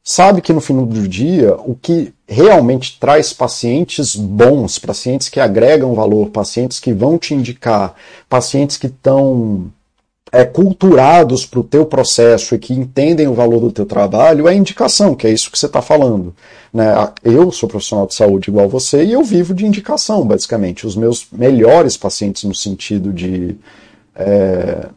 [0.04, 5.94] sabe que no final do dia o que realmente traz pacientes bons, pacientes que agregam
[5.94, 7.94] valor, pacientes que vão te indicar,
[8.28, 9.72] pacientes que estão
[10.32, 14.54] é, culturados para o teu processo e que entendem o valor do teu trabalho é
[14.54, 16.34] indicação, que é isso que você está falando.
[16.72, 16.86] Né?
[17.22, 20.86] Eu sou profissional de saúde igual você e eu vivo de indicação, basicamente.
[20.86, 23.54] Os meus melhores pacientes no sentido de,
[24.16, 24.88] é,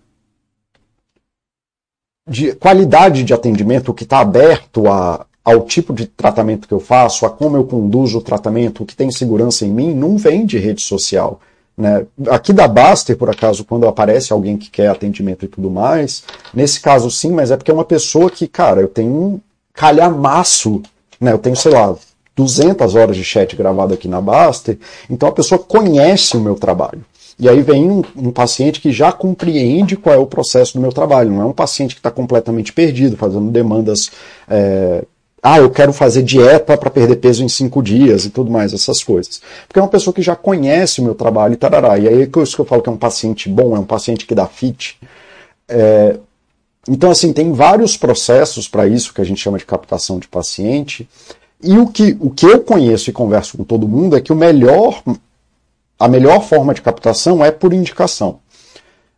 [2.25, 7.25] de qualidade de atendimento, que está aberto a, ao tipo de tratamento que eu faço,
[7.25, 10.57] a como eu conduzo o tratamento, o que tem segurança em mim, não vem de
[10.57, 11.41] rede social
[11.77, 12.05] Né?
[12.29, 16.79] Aqui da Baster, por acaso, quando aparece alguém que quer atendimento e tudo mais, nesse
[16.79, 19.41] caso sim, mas é porque é uma pessoa que, cara, eu tenho um
[19.73, 20.81] calhamaço,
[21.19, 21.33] né?
[21.33, 21.93] Eu tenho, sei lá,
[22.35, 24.77] 200 horas de chat gravado aqui na Baster,
[25.09, 27.03] então a pessoa conhece o meu trabalho.
[27.37, 30.93] E aí vem um, um, paciente que já compreende qual é o processo do meu
[30.93, 34.09] trabalho, não é um paciente que está completamente perdido, fazendo demandas
[34.47, 35.03] é,
[35.47, 39.03] ah, eu quero fazer dieta para perder peso em cinco dias e tudo mais, essas
[39.03, 39.39] coisas.
[39.67, 41.99] Porque é uma pessoa que já conhece o meu trabalho e tarará.
[41.99, 44.25] E aí é isso que eu falo que é um paciente bom, é um paciente
[44.25, 44.99] que dá fit.
[45.69, 46.17] É...
[46.89, 51.07] Então, assim, tem vários processos para isso que a gente chama de captação de paciente.
[51.61, 54.35] E o que, o que eu conheço e converso com todo mundo é que o
[54.35, 55.03] melhor,
[55.99, 58.39] a melhor forma de captação é por indicação.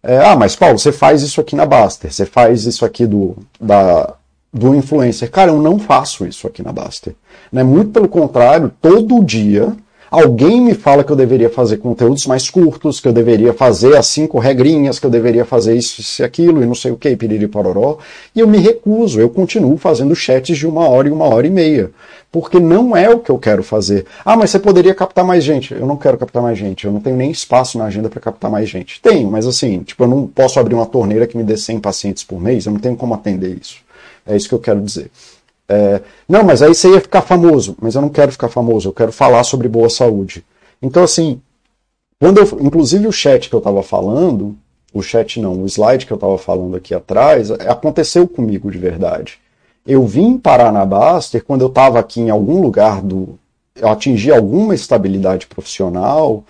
[0.03, 3.37] É, ah, mas Paulo, você faz isso aqui na Baster, você faz isso aqui do,
[3.61, 4.16] da,
[4.53, 5.29] do influencer.
[5.29, 7.13] Cara, eu não faço isso aqui na Baster.
[7.51, 7.63] Né?
[7.63, 9.75] Muito pelo contrário, todo dia
[10.09, 14.07] alguém me fala que eu deveria fazer conteúdos mais curtos, que eu deveria fazer as
[14.07, 17.47] cinco regrinhas, que eu deveria fazer isso e aquilo, e não sei o que, piriri
[17.47, 17.97] pororó,
[18.35, 21.49] e eu me recuso, eu continuo fazendo chats de uma hora e uma hora e
[21.49, 21.91] meia,
[22.31, 24.05] porque não é o que eu quero fazer.
[24.23, 25.73] Ah, mas você poderia captar mais gente.
[25.73, 28.51] Eu não quero captar mais gente, eu não tenho nem espaço na agenda para captar
[28.51, 29.01] mais gente.
[29.01, 32.23] Tenho, mas assim, tipo, eu não posso abrir uma torneira que me dê 100 pacientes
[32.23, 33.86] por mês, eu não tenho como atender isso.
[34.27, 35.09] É isso que eu quero dizer.
[35.69, 37.75] É, não, mas aí você ia ficar famoso.
[37.81, 40.43] Mas eu não quero ficar famoso, eu quero falar sobre boa saúde.
[40.81, 41.41] Então, assim,
[42.19, 44.55] quando eu, inclusive o chat que eu estava falando,
[44.93, 49.39] o chat não, o slide que eu estava falando aqui atrás, aconteceu comigo de verdade.
[49.85, 53.37] Eu vim parar na Baster quando eu estava aqui em algum lugar do.
[53.75, 56.43] Eu atingi alguma estabilidade profissional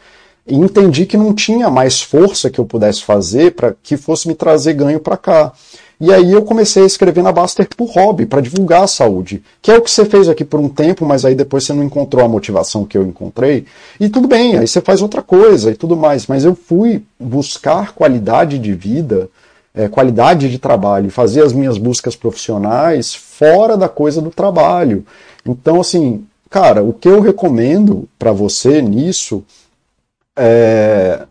[0.45, 4.33] e entendi que não tinha mais força que eu pudesse fazer para que fosse me
[4.33, 5.51] trazer ganho para cá.
[5.99, 9.71] E aí eu comecei a escrever na Baster por hobby, para divulgar a saúde, que
[9.71, 12.23] é o que você fez aqui por um tempo, mas aí depois você não encontrou
[12.23, 13.65] a motivação que eu encontrei.
[13.99, 16.27] E tudo bem, aí você faz outra coisa e tudo mais.
[16.27, 19.27] Mas eu fui buscar qualidade de vida,
[19.73, 25.03] é, qualidade de trabalho, fazer as minhas buscas profissionais fora da coisa do trabalho.
[25.43, 29.43] Então, assim, cara, o que eu recomendo para você nisso
[30.35, 31.25] é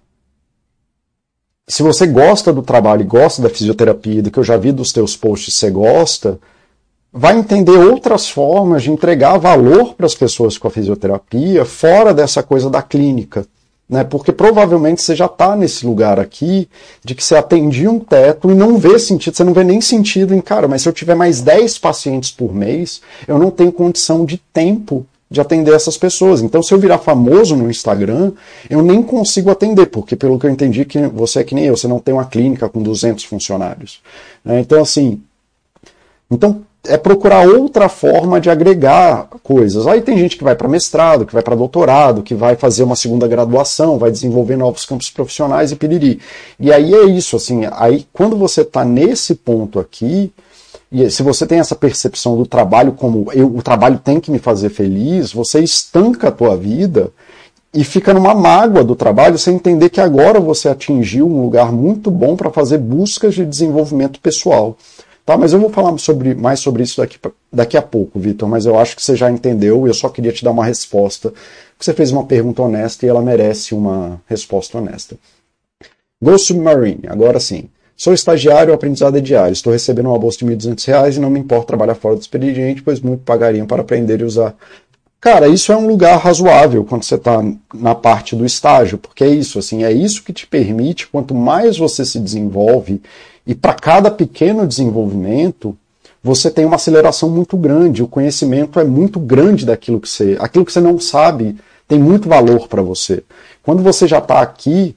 [1.68, 4.92] se você gosta do trabalho e gosta da fisioterapia, do que eu já vi dos
[4.92, 6.38] teus posts, você gosta,
[7.12, 12.42] vai entender outras formas de entregar valor para as pessoas com a fisioterapia fora dessa
[12.42, 13.44] coisa da clínica.
[13.88, 14.04] Né?
[14.04, 16.68] Porque provavelmente você já está nesse lugar aqui
[17.04, 20.34] de que você atendia um teto e não vê sentido, você não vê nem sentido
[20.34, 24.24] em, cara, mas se eu tiver mais 10 pacientes por mês, eu não tenho condição
[24.24, 26.40] de tempo de atender essas pessoas.
[26.40, 28.32] Então, se eu virar famoso no Instagram,
[28.70, 31.76] eu nem consigo atender, porque pelo que eu entendi, que você é que nem eu,
[31.76, 34.00] você não tem uma clínica com 200 funcionários.
[34.44, 34.60] Né?
[34.60, 35.20] Então, assim,
[36.30, 39.86] então é procurar outra forma de agregar coisas.
[39.86, 42.96] Aí tem gente que vai para mestrado, que vai para doutorado, que vai fazer uma
[42.96, 46.20] segunda graduação, vai desenvolver novos campos profissionais e piriri.
[46.58, 50.32] E aí é isso, assim, aí quando você está nesse ponto aqui,
[50.90, 54.38] e se você tem essa percepção do trabalho como eu, o trabalho tem que me
[54.38, 57.10] fazer feliz, você estanca a tua vida
[57.74, 62.10] e fica numa mágoa do trabalho sem entender que agora você atingiu um lugar muito
[62.10, 64.76] bom para fazer buscas de desenvolvimento pessoal.
[65.26, 67.18] Tá, mas eu vou falar sobre, mais sobre isso daqui,
[67.52, 70.32] daqui a pouco, Vitor, mas eu acho que você já entendeu e eu só queria
[70.32, 71.34] te dar uma resposta.
[71.80, 75.16] Você fez uma pergunta honesta e ela merece uma resposta honesta.
[76.22, 77.68] Ghost Submarine, agora sim.
[77.96, 79.52] Sou estagiário, o aprendizado é diário.
[79.52, 82.82] Estou recebendo uma bolsa de R$ 1.200 e não me importa trabalhar fora do expediente,
[82.82, 84.54] pois muito pagariam para aprender e usar.
[85.18, 87.42] Cara, isso é um lugar razoável quando você está
[87.74, 91.78] na parte do estágio, porque é isso, assim, é isso que te permite, quanto mais
[91.78, 93.00] você se desenvolve,
[93.46, 95.76] e para cada pequeno desenvolvimento,
[96.22, 100.36] você tem uma aceleração muito grande, o conhecimento é muito grande daquilo que você.
[100.38, 101.56] Aquilo que você não sabe
[101.88, 103.22] tem muito valor para você.
[103.62, 104.94] Quando você já está aqui,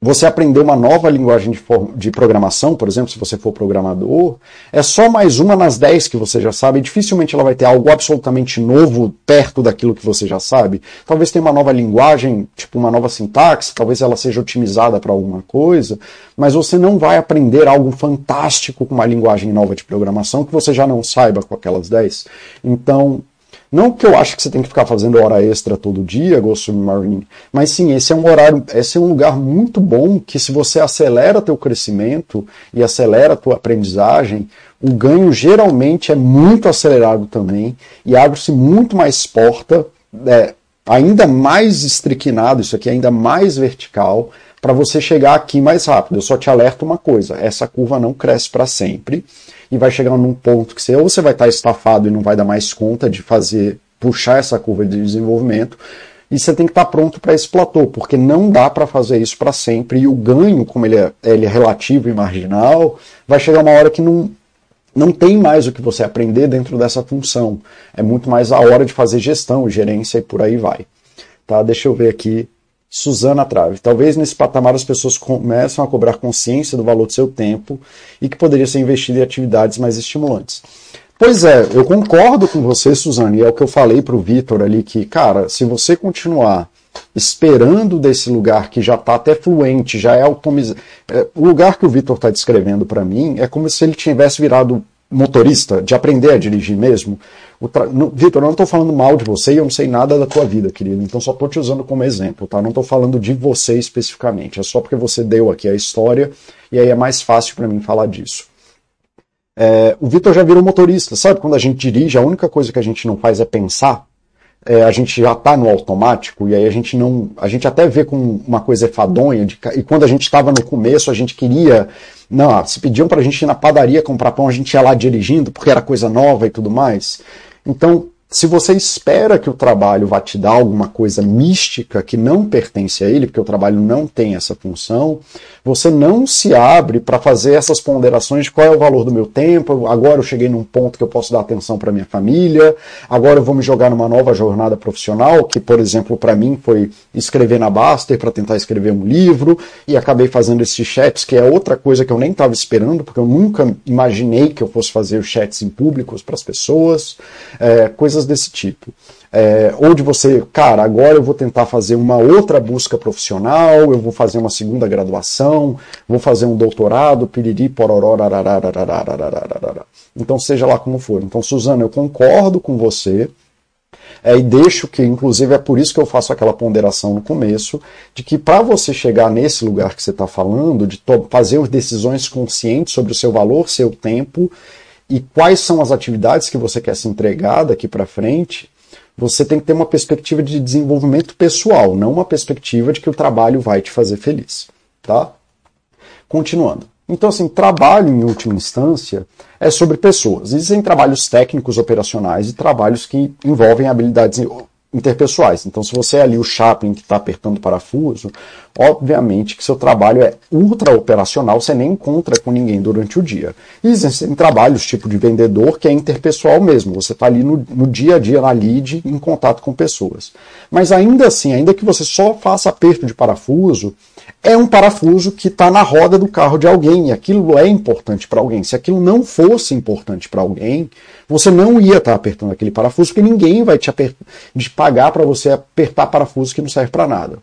[0.00, 1.60] você aprender uma nova linguagem de,
[1.96, 4.36] de, programação, por exemplo, se você for programador,
[4.72, 7.90] é só mais uma nas 10 que você já sabe, dificilmente ela vai ter algo
[7.90, 10.80] absolutamente novo perto daquilo que você já sabe.
[11.04, 15.42] Talvez tenha uma nova linguagem, tipo uma nova sintaxe, talvez ela seja otimizada para alguma
[15.42, 15.98] coisa,
[16.36, 20.72] mas você não vai aprender algo fantástico com uma linguagem nova de programação que você
[20.72, 22.24] já não saiba com aquelas 10.
[22.62, 23.24] Então,
[23.70, 26.66] não que eu acho que você tem que ficar fazendo hora extra todo dia, Ghost
[26.66, 30.52] Submarine, mas sim, esse é um horário, esse é um lugar muito bom que se
[30.52, 34.48] você acelera teu crescimento e acelera tua aprendizagem,
[34.80, 37.76] o ganho geralmente é muito acelerado também
[38.06, 39.84] e abre-se muito mais porta,
[40.26, 40.54] é,
[40.86, 46.16] ainda mais estriquinado, isso aqui é ainda mais vertical, para você chegar aqui mais rápido.
[46.16, 49.24] Eu só te alerto uma coisa: essa curva não cresce para sempre
[49.70, 52.34] e vai chegar num ponto que você ou você vai estar estafado e não vai
[52.34, 55.76] dar mais conta de fazer puxar essa curva de desenvolvimento,
[56.30, 59.34] E você tem que estar pronto para esse platô, porque não dá para fazer isso
[59.38, 60.00] para sempre.
[60.00, 63.88] E o ganho, como ele é, ele é relativo e marginal, vai chegar uma hora
[63.88, 64.30] que não,
[64.94, 67.58] não tem mais o que você aprender dentro dessa função.
[67.96, 70.86] É muito mais a hora de fazer gestão, gerência e por aí vai.
[71.46, 71.62] Tá?
[71.62, 72.46] Deixa eu ver aqui.
[72.90, 73.78] Suzana Trave.
[73.78, 77.78] Talvez nesse patamar as pessoas começam a cobrar consciência do valor do seu tempo
[78.20, 80.62] e que poderia ser investido em atividades mais estimulantes.
[81.18, 84.20] Pois é, eu concordo com você, Suzane, e é o que eu falei para o
[84.20, 86.70] Vitor ali, que, cara, se você continuar
[87.14, 90.80] esperando desse lugar que já está até fluente, já é automatizado.
[91.08, 94.40] É, o lugar que o Vitor está descrevendo para mim é como se ele tivesse
[94.40, 97.18] virado motorista, de aprender a dirigir mesmo.
[97.72, 97.86] Tra...
[98.12, 100.44] Vitor, eu não estou falando mal de você e eu não sei nada da tua
[100.44, 102.60] vida, querido, então só estou te usando como exemplo, tá?
[102.60, 106.30] Não estou falando de você especificamente, é só porque você deu aqui a história
[106.70, 108.46] e aí é mais fácil para mim falar disso.
[109.60, 111.40] É, o Vitor já virou motorista, sabe?
[111.40, 114.06] Quando a gente dirige, a única coisa que a gente não faz é pensar.
[114.70, 117.88] É, a gente já está no automático e aí a gente não, a gente até
[117.88, 121.34] vê com uma coisa enfadonha de, e quando a gente estava no começo a gente
[121.34, 121.88] queria,
[122.30, 124.92] não, se pediam para a gente ir na padaria comprar pão a gente ia lá
[124.92, 127.22] dirigindo porque era coisa nova e tudo mais.
[127.66, 132.44] Então se você espera que o trabalho vá te dar alguma coisa mística que não
[132.44, 135.20] pertence a ele, porque o trabalho não tem essa função,
[135.64, 139.24] você não se abre para fazer essas ponderações de qual é o valor do meu
[139.24, 142.76] tempo, agora eu cheguei num ponto que eu posso dar atenção para minha família,
[143.08, 146.90] agora eu vou me jogar numa nova jornada profissional, que, por exemplo, para mim foi
[147.14, 151.42] escrever na Baster para tentar escrever um livro, e acabei fazendo esses chats, que é
[151.42, 155.16] outra coisa que eu nem estava esperando, porque eu nunca imaginei que eu fosse fazer
[155.16, 157.16] os chats em públicos para as pessoas,
[157.58, 158.92] é, coisas coisas desse tipo.
[159.30, 164.12] É, de você, cara, agora eu vou tentar fazer uma outra busca profissional, eu vou
[164.12, 165.76] fazer uma segunda graduação,
[166.08, 168.16] vou fazer um doutorado, piriri, pororó,
[170.16, 171.22] Então, seja lá como for.
[171.22, 173.28] Então, Suzana, eu concordo com você.
[174.22, 177.80] É, e deixo que, inclusive, é por isso que eu faço aquela ponderação no começo,
[178.14, 181.00] de que para você chegar nesse lugar que você está falando, de
[181.30, 184.50] fazer decisões conscientes sobre o seu valor, seu tempo
[185.08, 188.70] e quais são as atividades que você quer se entregar daqui para frente,
[189.16, 193.14] você tem que ter uma perspectiva de desenvolvimento pessoal, não uma perspectiva de que o
[193.14, 194.68] trabalho vai te fazer feliz,
[195.02, 195.32] tá?
[196.28, 196.86] Continuando.
[197.08, 199.26] Então, assim, trabalho em última instância
[199.58, 200.52] é sobre pessoas.
[200.52, 204.40] Existem trabalhos técnicos operacionais e trabalhos que envolvem habilidades
[204.92, 205.66] interpessoais.
[205.66, 208.30] Então, se você é ali o Chaplin que está apertando parafuso,
[208.78, 213.54] obviamente que seu trabalho é ultra operacional, você nem encontra com ninguém durante o dia.
[213.84, 217.86] E existem trabalhos tipo de vendedor que é interpessoal mesmo, você está ali no, no,
[217.86, 220.32] dia a dia, na lead, em contato com pessoas.
[220.70, 223.94] Mas ainda assim, ainda que você só faça aperto de parafuso,
[224.42, 228.28] é um parafuso que está na roda do carro de alguém, e aquilo é importante
[228.28, 228.62] para alguém.
[228.62, 230.90] Se aquilo não fosse importante para alguém,
[231.28, 235.24] você não ia estar tá apertando aquele parafuso, porque ninguém vai te, te pagar para
[235.24, 237.38] você apertar parafuso que não serve para nada.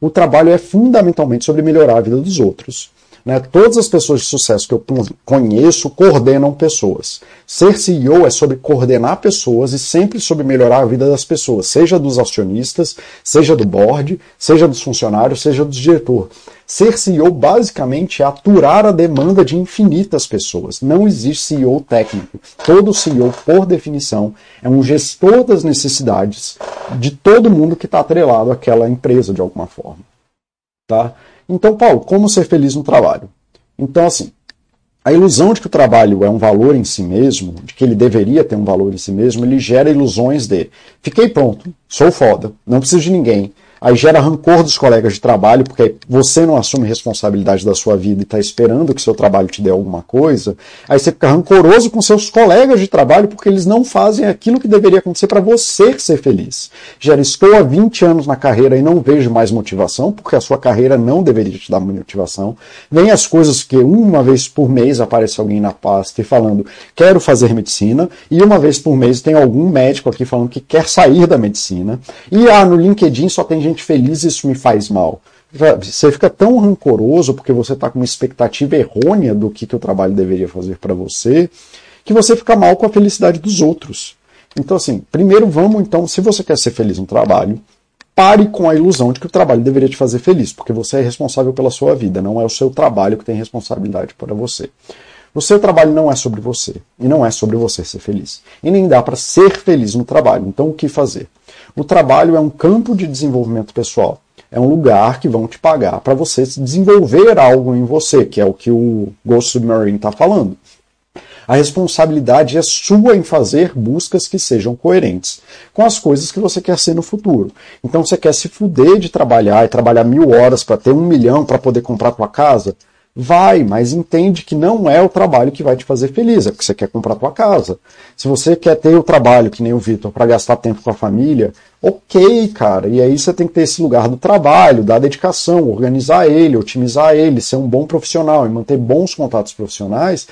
[0.00, 2.90] O trabalho é fundamentalmente sobre melhorar a vida dos outros.
[3.24, 3.38] Né?
[3.38, 4.84] Todas as pessoas de sucesso que eu
[5.24, 7.20] conheço coordenam pessoas.
[7.46, 11.98] Ser CEO é sobre coordenar pessoas e sempre sobre melhorar a vida das pessoas, seja
[11.98, 16.30] dos acionistas, seja do board, seja dos funcionários, seja dos diretores.
[16.66, 20.80] Ser CEO basicamente é aturar a demanda de infinitas pessoas.
[20.80, 22.40] Não existe CEO técnico.
[22.64, 26.56] Todo CEO, por definição, é um gestor das necessidades
[26.98, 29.98] de todo mundo que está atrelado àquela empresa de alguma forma.
[30.88, 31.14] Tá?
[31.52, 33.28] Então, Paulo, como ser feliz no trabalho?
[33.78, 34.32] Então, assim,
[35.04, 37.94] a ilusão de que o trabalho é um valor em si mesmo, de que ele
[37.94, 40.70] deveria ter um valor em si mesmo, ele gera ilusões de
[41.02, 45.64] fiquei pronto, sou foda, não preciso de ninguém, aí gera rancor dos colegas de trabalho,
[45.64, 49.60] porque você não assume responsabilidade da sua vida e está esperando que seu trabalho te
[49.60, 50.56] dê alguma coisa,
[50.88, 54.68] aí você fica rancoroso com seus colegas de trabalho porque eles não fazem aquilo que
[54.68, 56.70] deveria acontecer para você ser feliz.
[57.00, 60.58] Gera, estou há 20 anos na carreira e não vejo mais motivação, porque a sua
[60.58, 62.56] carreira não deveria te dar motivação.
[62.90, 66.64] Vem as coisas que uma vez por mês aparece alguém na pasta e falando,
[66.94, 70.88] quero fazer medicina, e uma vez por mês tem algum médico aqui falando que quer
[70.88, 71.98] sair da medicina,
[72.30, 75.20] e ah, no LinkedIn só tem gente gente feliz, isso me faz mal.
[75.52, 79.78] Você fica tão rancoroso porque você está com uma expectativa errônea do que, que o
[79.78, 81.50] trabalho deveria fazer para você,
[82.04, 84.16] que você fica mal com a felicidade dos outros.
[84.58, 87.60] Então, assim, primeiro vamos, então, se você quer ser feliz no trabalho,
[88.14, 91.00] pare com a ilusão de que o trabalho deveria te fazer feliz, porque você é
[91.00, 94.70] responsável pela sua vida, não é o seu trabalho que tem responsabilidade para você.
[95.34, 98.42] O seu trabalho não é sobre você, e não é sobre você ser feliz.
[98.62, 100.46] E nem dá para ser feliz no trabalho.
[100.46, 101.26] Então, o que fazer?
[101.74, 104.20] O trabalho é um campo de desenvolvimento pessoal.
[104.50, 108.44] É um lugar que vão te pagar para você desenvolver algo em você, que é
[108.44, 110.56] o que o Ghost Submarine está falando.
[111.48, 115.40] A responsabilidade é sua em fazer buscas que sejam coerentes
[115.72, 117.50] com as coisas que você quer ser no futuro.
[117.82, 121.44] Então você quer se fuder de trabalhar e trabalhar mil horas para ter um milhão
[121.44, 122.76] para poder comprar tua casa?
[123.14, 126.64] Vai, mas entende que não é o trabalho que vai te fazer feliz, é porque
[126.64, 127.78] você quer comprar tua casa.
[128.16, 130.94] Se você quer ter o trabalho, que nem o Vitor, para gastar tempo com a
[130.94, 131.52] família,
[131.82, 132.88] ok, cara.
[132.88, 137.14] E aí você tem que ter esse lugar do trabalho, da dedicação, organizar ele, otimizar
[137.14, 140.26] ele, ser um bom profissional e manter bons contatos profissionais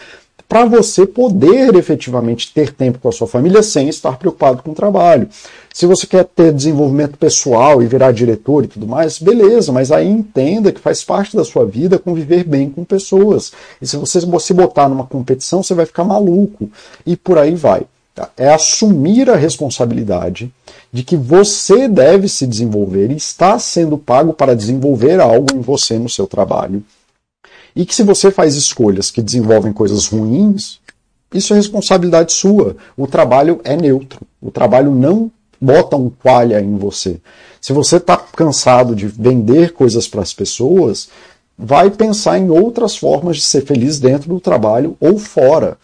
[0.51, 4.75] para você poder efetivamente ter tempo com a sua família sem estar preocupado com o
[4.75, 5.29] trabalho.
[5.73, 10.09] Se você quer ter desenvolvimento pessoal e virar diretor e tudo mais, beleza, mas aí
[10.09, 13.53] entenda que faz parte da sua vida conviver bem com pessoas.
[13.81, 16.69] E se você se botar numa competição, você vai ficar maluco.
[17.07, 17.83] E por aí vai.
[18.13, 18.29] Tá?
[18.37, 20.53] É assumir a responsabilidade
[20.93, 25.97] de que você deve se desenvolver e está sendo pago para desenvolver algo em você
[25.97, 26.83] no seu trabalho
[27.75, 30.81] e que se você faz escolhas que desenvolvem coisas ruins,
[31.33, 32.77] isso é responsabilidade sua.
[32.97, 34.21] O trabalho é neutro.
[34.41, 37.21] O trabalho não bota um qualha em você.
[37.61, 41.09] Se você está cansado de vender coisas para as pessoas,
[41.57, 45.77] vai pensar em outras formas de ser feliz dentro do trabalho ou fora.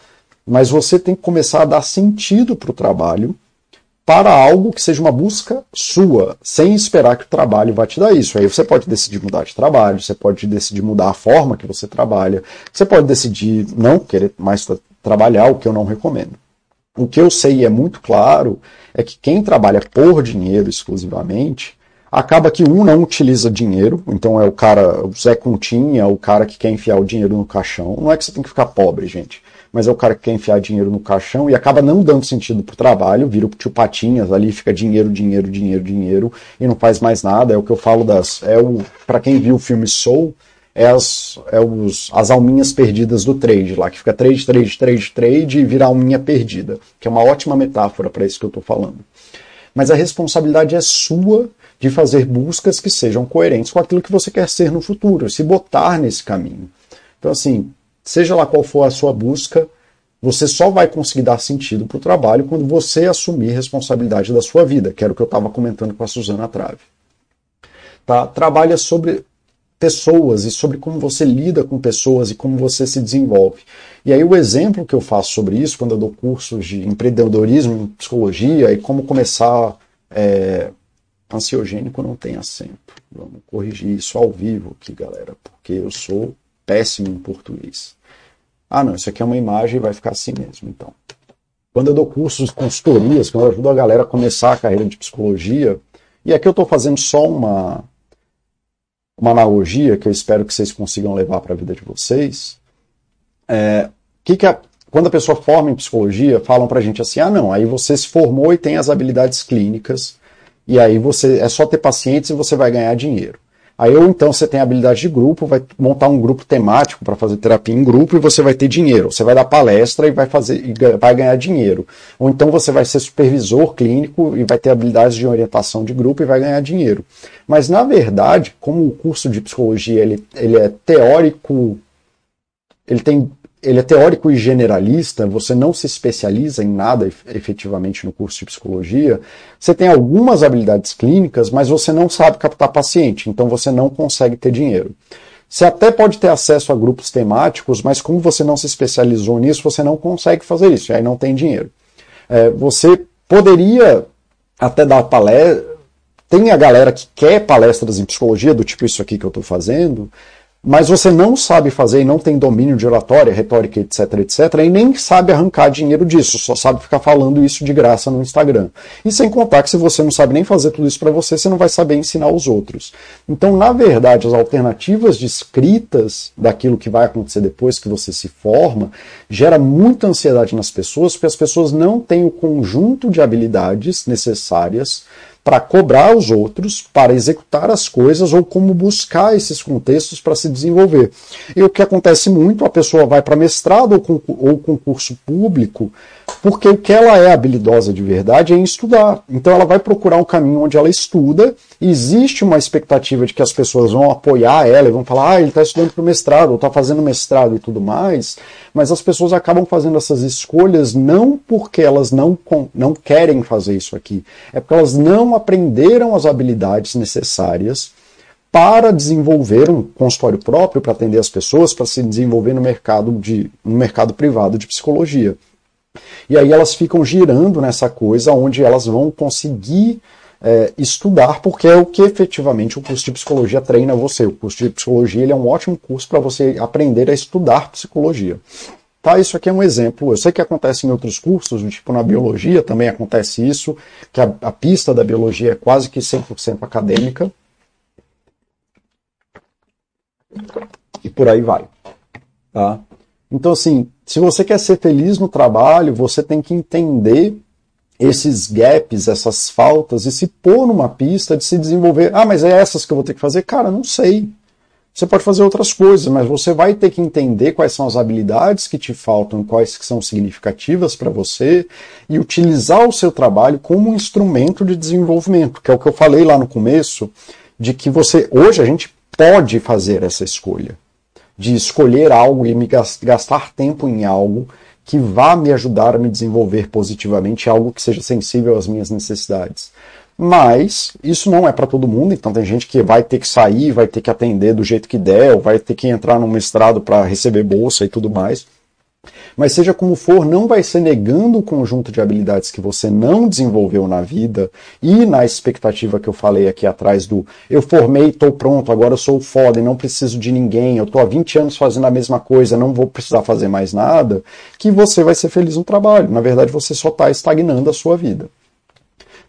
[0.45, 3.35] Mas você tem que começar a dar sentido para o trabalho
[4.07, 8.13] para algo que seja uma busca sua, sem esperar que o trabalho vá te dar
[8.13, 8.37] isso.
[8.37, 11.85] Aí você pode decidir mudar de trabalho, você pode decidir mudar a forma que você
[11.89, 12.41] trabalha,
[12.71, 14.65] você pode decidir não querer mais
[15.03, 16.39] trabalhar, o que eu não recomendo.
[16.97, 18.61] O que eu sei é muito claro
[18.93, 21.77] é que quem trabalha por dinheiro exclusivamente
[22.09, 26.45] acaba que um não utiliza dinheiro, então é o cara, o Zé Continha, o cara
[26.45, 27.97] que quer enfiar o dinheiro no caixão.
[27.99, 30.33] Não é que você tem que ficar pobre, gente mas é o cara que quer
[30.33, 34.31] enfiar dinheiro no caixão e acaba não dando sentido pro trabalho, vira o tio Patinhas
[34.31, 37.53] ali, fica dinheiro, dinheiro, dinheiro, dinheiro e não faz mais nada.
[37.53, 38.41] É o que eu falo das.
[38.43, 38.81] É o.
[39.05, 40.33] para quem viu o filme Soul,
[40.73, 45.11] é as, é os, as alminhas perdidas do trade lá, que fica trade, trade, trade,
[45.11, 48.61] trade e vira alminha perdida, que é uma ótima metáfora para isso que eu estou
[48.61, 48.97] falando.
[49.73, 51.49] Mas a responsabilidade é sua
[51.79, 55.43] de fazer buscas que sejam coerentes com aquilo que você quer ser no futuro, se
[55.43, 56.69] botar nesse caminho.
[57.19, 57.71] Então, assim,
[58.07, 59.67] seja lá qual for a sua busca,
[60.21, 64.65] você só vai conseguir dar sentido para o trabalho quando você assumir responsabilidade da sua
[64.65, 66.79] vida, que era o que eu estava comentando com a Suzana Trave.
[68.05, 68.25] Tá?
[68.25, 69.25] Trabalha sobre
[69.77, 73.61] pessoas e sobre como você lida com pessoas e como você se desenvolve.
[74.03, 77.83] E aí o exemplo que eu faço sobre isso, quando eu dou cursos de empreendedorismo
[77.83, 79.77] em psicologia e como começar
[80.09, 80.71] é,
[81.31, 82.95] ansiogênico não tem acento.
[83.11, 86.33] Vamos corrigir isso ao vivo aqui, galera, porque eu sou
[86.67, 87.95] péssimo em português.
[88.69, 90.93] Ah, não, isso aqui é uma imagem e vai ficar assim mesmo, então.
[91.73, 94.97] Quando eu dou cursos, consultorias, quando eu ajudo a galera a começar a carreira de
[94.97, 95.79] psicologia,
[96.25, 97.83] e aqui eu estou fazendo só uma,
[99.17, 102.59] uma analogia que eu espero que vocês consigam levar para a vida de vocês.
[103.47, 103.89] É,
[104.23, 104.59] que que a,
[104.91, 107.95] quando a pessoa forma em psicologia, falam para a gente assim: ah, não, aí você
[107.95, 110.17] se formou e tem as habilidades clínicas,
[110.67, 113.39] e aí você é só ter pacientes e você vai ganhar dinheiro.
[113.77, 117.37] Aí ou então você tem habilidade de grupo, vai montar um grupo temático para fazer
[117.37, 119.11] terapia em grupo e você vai ter dinheiro.
[119.11, 121.85] Você vai dar palestra e vai fazer e vai ganhar dinheiro.
[122.17, 126.23] Ou então você vai ser supervisor clínico e vai ter habilidades de orientação de grupo
[126.23, 127.05] e vai ganhar dinheiro.
[127.47, 131.77] Mas na verdade, como o curso de psicologia ele, ele é teórico,
[132.87, 133.29] ele tem
[133.67, 138.45] ele é teórico e generalista, você não se especializa em nada efetivamente no curso de
[138.45, 139.19] psicologia,
[139.59, 144.37] você tem algumas habilidades clínicas, mas você não sabe captar paciente, então você não consegue
[144.37, 144.95] ter dinheiro.
[145.49, 149.63] Você até pode ter acesso a grupos temáticos, mas como você não se especializou nisso,
[149.63, 151.69] você não consegue fazer isso, e aí não tem dinheiro.
[152.29, 154.05] É, você poderia
[154.57, 155.75] até dar palestra.
[156.29, 159.43] Tem a galera que quer palestras em psicologia, do tipo isso aqui que eu estou
[159.43, 160.09] fazendo,
[160.67, 164.69] mas você não sabe fazer e não tem domínio de oratória, retórica, etc, etc, e
[164.69, 168.67] nem sabe arrancar dinheiro disso, só sabe ficar falando isso de graça no Instagram.
[169.05, 171.47] E sem contar que se você não sabe nem fazer tudo isso para você, você
[171.47, 172.91] não vai saber ensinar os outros.
[173.29, 178.27] Então, na verdade, as alternativas de escritas daquilo que vai acontecer depois que você se
[178.27, 178.91] forma,
[179.29, 185.05] gera muita ansiedade nas pessoas, porque as pessoas não têm o conjunto de habilidades necessárias
[185.47, 190.49] para cobrar os outros, para executar as coisas ou como buscar esses contextos para se
[190.49, 191.09] desenvolver.
[191.55, 193.93] E o que acontece muito, a pessoa vai para mestrado
[194.27, 195.89] ou concurso público,
[196.41, 199.23] porque o que ela é habilidosa de verdade é em estudar.
[199.29, 203.51] Então ela vai procurar um caminho onde ela estuda, existe uma expectativa de que as
[203.51, 206.55] pessoas vão apoiar ela e vão falar, ah, ele está estudando para o mestrado, ou
[206.55, 208.37] está fazendo mestrado e tudo mais,
[208.73, 212.37] mas as pessoas acabam fazendo essas escolhas não porque elas não,
[212.73, 214.23] não querem fazer isso aqui,
[214.53, 217.91] é porque elas não aprenderam as habilidades necessárias
[218.51, 223.51] para desenvolver um consultório próprio para atender as pessoas, para se desenvolver no mercado de
[223.63, 225.37] no mercado privado de psicologia.
[226.29, 230.01] E aí elas ficam girando nessa coisa onde elas vão conseguir
[230.41, 234.25] é, estudar, porque é o que efetivamente o curso de psicologia treina você.
[234.25, 238.39] O curso de psicologia ele é um ótimo curso para você aprender a estudar psicologia.
[239.01, 240.11] Tá, isso aqui é um exemplo.
[240.11, 243.77] Eu sei que acontece em outros cursos, tipo na biologia também acontece isso,
[244.11, 247.31] que a, a pista da biologia é quase que 100% acadêmica.
[251.03, 251.65] E por aí vai.
[252.51, 252.79] Tá?
[253.31, 257.35] Então, assim, se você quer ser feliz no trabalho, você tem que entender
[257.99, 262.11] esses gaps, essas faltas e se pôr numa pista de se desenvolver.
[262.15, 263.41] Ah, mas é essas que eu vou ter que fazer?
[263.41, 264.29] Cara, não sei.
[264.93, 268.65] Você pode fazer outras coisas, mas você vai ter que entender quais são as habilidades
[268.65, 271.67] que te faltam, quais que são significativas para você
[272.07, 275.93] e utilizar o seu trabalho como um instrumento de desenvolvimento, que é o que eu
[275.93, 277.11] falei lá no começo,
[277.59, 280.77] de que você hoje a gente pode fazer essa escolha
[281.37, 284.47] de escolher algo e me gastar tempo em algo
[284.83, 289.71] que vá me ajudar a me desenvolver positivamente, algo que seja sensível às minhas necessidades.
[290.17, 293.71] Mas isso não é para todo mundo, então tem gente que vai ter que sair,
[293.71, 296.81] vai ter que atender do jeito que der, ou vai ter que entrar no mestrado
[296.81, 298.47] para receber bolsa e tudo mais.
[299.35, 303.27] Mas seja como for, não vai ser negando o conjunto de habilidades que você não
[303.27, 304.49] desenvolveu na vida
[304.81, 308.97] e na expectativa que eu falei aqui atrás do eu formei, estou pronto, agora eu
[308.97, 312.19] sou foda e não preciso de ninguém, eu estou há 20 anos fazendo a mesma
[312.19, 314.23] coisa, não vou precisar fazer mais nada,
[314.57, 316.09] que você vai ser feliz no trabalho.
[316.09, 318.29] Na verdade, você só está estagnando a sua vida.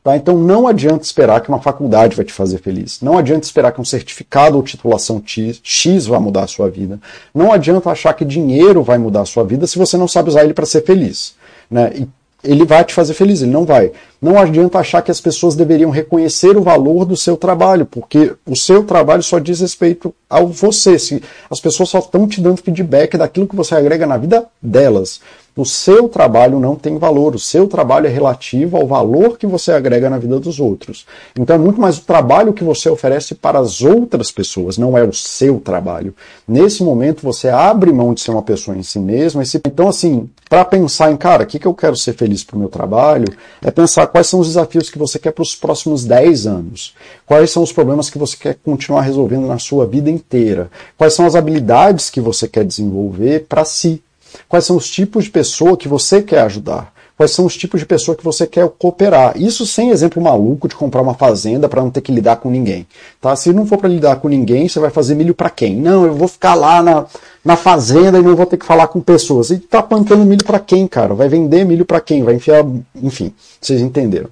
[0.03, 0.17] Tá?
[0.17, 3.01] Então não adianta esperar que uma faculdade vai te fazer feliz.
[3.01, 7.01] Não adianta esperar que um certificado ou titulação X vai mudar a sua vida.
[7.35, 10.45] Não adianta achar que dinheiro vai mudar a sua vida se você não sabe usar
[10.45, 11.35] ele para ser feliz.
[11.71, 11.93] Né?
[11.95, 12.09] E
[12.43, 13.91] ele vai te fazer feliz, ele não vai.
[14.21, 18.55] Não adianta achar que as pessoas deveriam reconhecer o valor do seu trabalho, porque o
[18.55, 20.99] seu trabalho só diz respeito ao você.
[20.99, 25.21] Se as pessoas só estão te dando feedback daquilo que você agrega na vida delas.
[25.57, 29.73] O seu trabalho não tem valor, o seu trabalho é relativo ao valor que você
[29.73, 31.05] agrega na vida dos outros.
[31.37, 35.03] Então é muito mais o trabalho que você oferece para as outras pessoas, não é
[35.03, 36.15] o seu trabalho.
[36.47, 39.43] Nesse momento você abre mão de ser uma pessoa em si mesma.
[39.67, 42.59] Então, assim, para pensar em, cara, o que, que eu quero ser feliz para o
[42.59, 43.27] meu trabalho,
[43.63, 46.95] é pensar quais são os desafios que você quer para os próximos 10 anos.
[47.27, 50.71] Quais são os problemas que você quer continuar resolvendo na sua vida inteira.
[50.97, 54.03] Quais são as habilidades que você quer desenvolver para si.
[54.49, 56.93] Quais são os tipos de pessoa que você quer ajudar?
[57.19, 59.37] Quais são os tipos de pessoa que você quer cooperar?
[59.37, 62.87] Isso sem exemplo maluco de comprar uma fazenda para não ter que lidar com ninguém.
[63.21, 63.35] Tá?
[63.35, 65.75] Se não for para lidar com ninguém, você vai fazer milho para quem?
[65.75, 67.07] Não, eu vou ficar lá na,
[67.45, 69.51] na fazenda e não vou ter que falar com pessoas.
[69.51, 71.13] E tá plantando milho para quem, cara?
[71.13, 72.23] Vai vender milho para quem?
[72.23, 72.65] Vai enfiar,
[73.03, 74.29] enfim, vocês entenderam.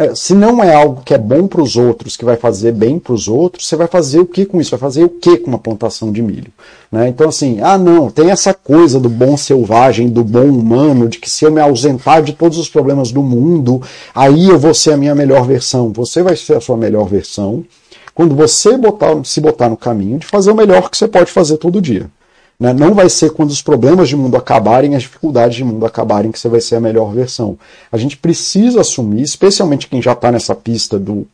[0.00, 2.98] É, se não é algo que é bom para os outros, que vai fazer bem
[2.98, 4.70] para os outros, você vai fazer o que com isso?
[4.70, 6.50] Vai fazer o que com uma plantação de milho?
[6.90, 7.08] Né?
[7.08, 11.28] Então, assim, ah, não, tem essa coisa do bom selvagem, do bom humano, de que
[11.28, 13.82] se eu me ausentar de todos os problemas do mundo,
[14.14, 15.92] aí eu vou ser a minha melhor versão.
[15.92, 17.62] Você vai ser a sua melhor versão
[18.14, 21.58] quando você botar, se botar no caminho de fazer o melhor que você pode fazer
[21.58, 22.08] todo dia.
[22.60, 22.74] Né?
[22.74, 26.38] Não vai ser quando os problemas de mundo acabarem, as dificuldades de mundo acabarem, que
[26.38, 27.58] você vai ser a melhor versão.
[27.90, 31.26] A gente precisa assumir, especialmente quem já está nessa pista do,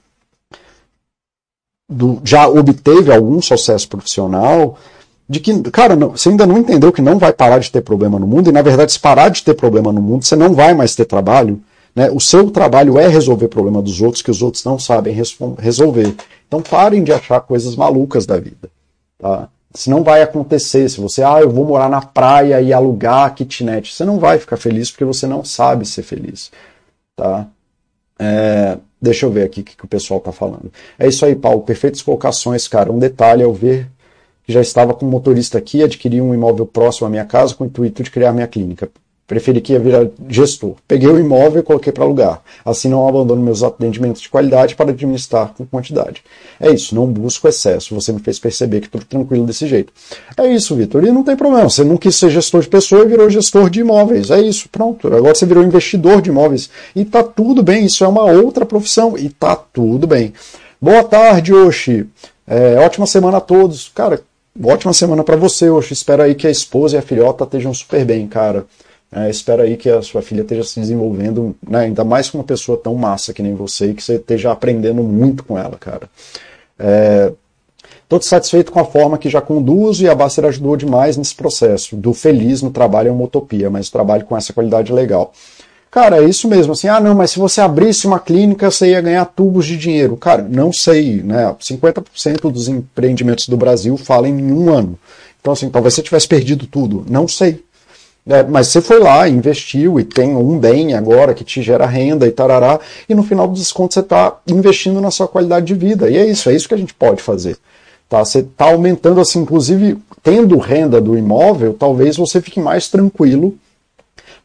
[1.91, 2.20] do.
[2.22, 4.79] já obteve algum sucesso profissional,
[5.29, 8.20] de que, cara, não, você ainda não entendeu que não vai parar de ter problema
[8.20, 10.74] no mundo, e na verdade, se parar de ter problema no mundo, você não vai
[10.74, 11.61] mais ter trabalho.
[11.93, 12.09] Né?
[12.12, 15.12] O seu trabalho é resolver problema dos outros que os outros não sabem
[15.59, 16.14] resolver.
[16.47, 18.70] Então parem de achar coisas malucas da vida.
[19.18, 19.49] Tá?
[19.77, 23.95] Se não vai acontecer, se você, ah, eu vou morar na praia e alugar kitnet,
[23.95, 26.51] você não vai ficar feliz porque você não sabe ser feliz,
[27.14, 27.47] tá?
[28.18, 30.72] É, deixa eu ver aqui o que, que o pessoal tá falando.
[30.99, 32.91] É isso aí, Paulo, perfeitas colocações, cara.
[32.91, 33.89] Um detalhe ao ver
[34.45, 37.66] que já estava com motorista aqui, adquiri um imóvel próximo à minha casa com o
[37.66, 38.91] intuito de criar minha clínica
[39.27, 40.74] preferi que ia virar gestor.
[40.87, 42.41] Peguei o imóvel e coloquei para alugar.
[42.64, 46.22] Assim não abandono meus atendimentos de qualidade para administrar com quantidade.
[46.61, 47.95] É isso, não busco excesso.
[47.95, 49.93] Você me fez perceber que tudo tranquilo desse jeito.
[50.37, 51.05] É isso, Vitor.
[51.05, 51.68] E não tem problema.
[51.68, 54.31] Você não quis ser gestor de pessoa e virou gestor de imóveis.
[54.31, 55.09] É isso, pronto.
[55.09, 56.70] Agora você virou investidor de imóveis.
[56.95, 57.85] E tá tudo bem.
[57.85, 59.18] Isso é uma outra profissão.
[59.18, 60.33] E tá tudo bem.
[60.81, 62.07] Boa tarde, Oxi.
[62.47, 63.91] É, ótima semana a todos.
[63.93, 64.20] Cara,
[64.62, 65.95] ótima semana para você, Oxi.
[65.95, 68.64] Espero aí que a esposa e a filhota estejam super bem, cara.
[69.16, 72.44] É, espero aí que a sua filha esteja se desenvolvendo, né, ainda mais com uma
[72.44, 76.06] pessoa tão massa que nem você, e que você esteja aprendendo muito com ela, cara.
[76.78, 77.32] É,
[78.02, 81.96] Estou satisfeito com a forma que já conduzo e a Baster ajudou demais nesse processo.
[81.96, 85.32] Do feliz no trabalho é uma utopia, mas o trabalho com essa qualidade é legal.
[85.90, 89.00] Cara, é isso mesmo, assim, ah, não, mas se você abrisse uma clínica, você ia
[89.00, 90.16] ganhar tubos de dinheiro.
[90.16, 91.52] Cara, não sei, né?
[91.58, 94.96] 50% dos empreendimentos do Brasil falam em um ano.
[95.40, 97.04] Então, assim, talvez você tivesse perdido tudo.
[97.08, 97.64] Não sei.
[98.29, 102.27] É, mas você foi lá, investiu e tem um bem agora que te gera renda
[102.27, 106.11] e tarará, e no final dos contos você está investindo na sua qualidade de vida.
[106.11, 107.57] E é isso, é isso que a gente pode fazer.
[108.09, 108.24] Tá?
[108.24, 113.57] Você está aumentando, assim, inclusive, tendo renda do imóvel, talvez você fique mais tranquilo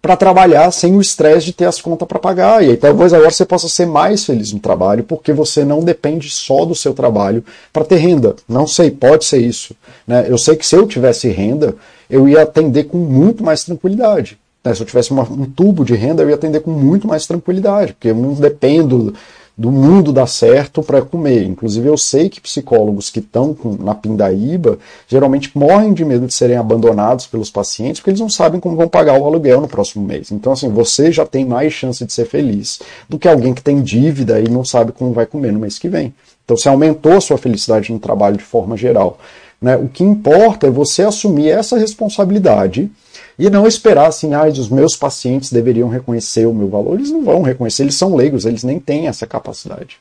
[0.02, 2.64] para trabalhar sem o estresse de ter as contas para pagar.
[2.64, 6.30] E aí talvez agora você possa ser mais feliz no trabalho, porque você não depende
[6.30, 8.36] só do seu trabalho para ter renda.
[8.50, 9.76] Não sei, pode ser isso.
[10.08, 10.26] Né?
[10.28, 11.76] Eu sei que se eu tivesse renda,
[12.10, 14.40] eu ia atender com muito mais tranquilidade.
[14.64, 14.74] Né?
[14.74, 17.94] Se eu tivesse uma, um tubo de renda, eu ia atender com muito mais tranquilidade,
[17.94, 19.14] porque eu não dependo
[19.58, 21.44] do mundo dar certo para comer.
[21.44, 26.58] Inclusive, eu sei que psicólogos que estão na pindaíba geralmente morrem de medo de serem
[26.58, 30.32] abandonados pelos pacientes porque eles não sabem como vão pagar o aluguel no próximo mês.
[30.32, 33.82] Então, assim, você já tem mais chance de ser feliz do que alguém que tem
[33.82, 36.14] dívida e não sabe como vai comer no mês que vem.
[36.44, 39.20] Então, você aumentou a sua felicidade no trabalho de forma geral.
[39.62, 39.78] Né?
[39.78, 42.92] O que importa é você assumir essa responsabilidade
[43.38, 46.96] e não esperar assim, ah, os meus pacientes deveriam reconhecer o meu valor.
[46.96, 50.00] Eles não vão reconhecer, eles são leigos, eles nem têm essa capacidade.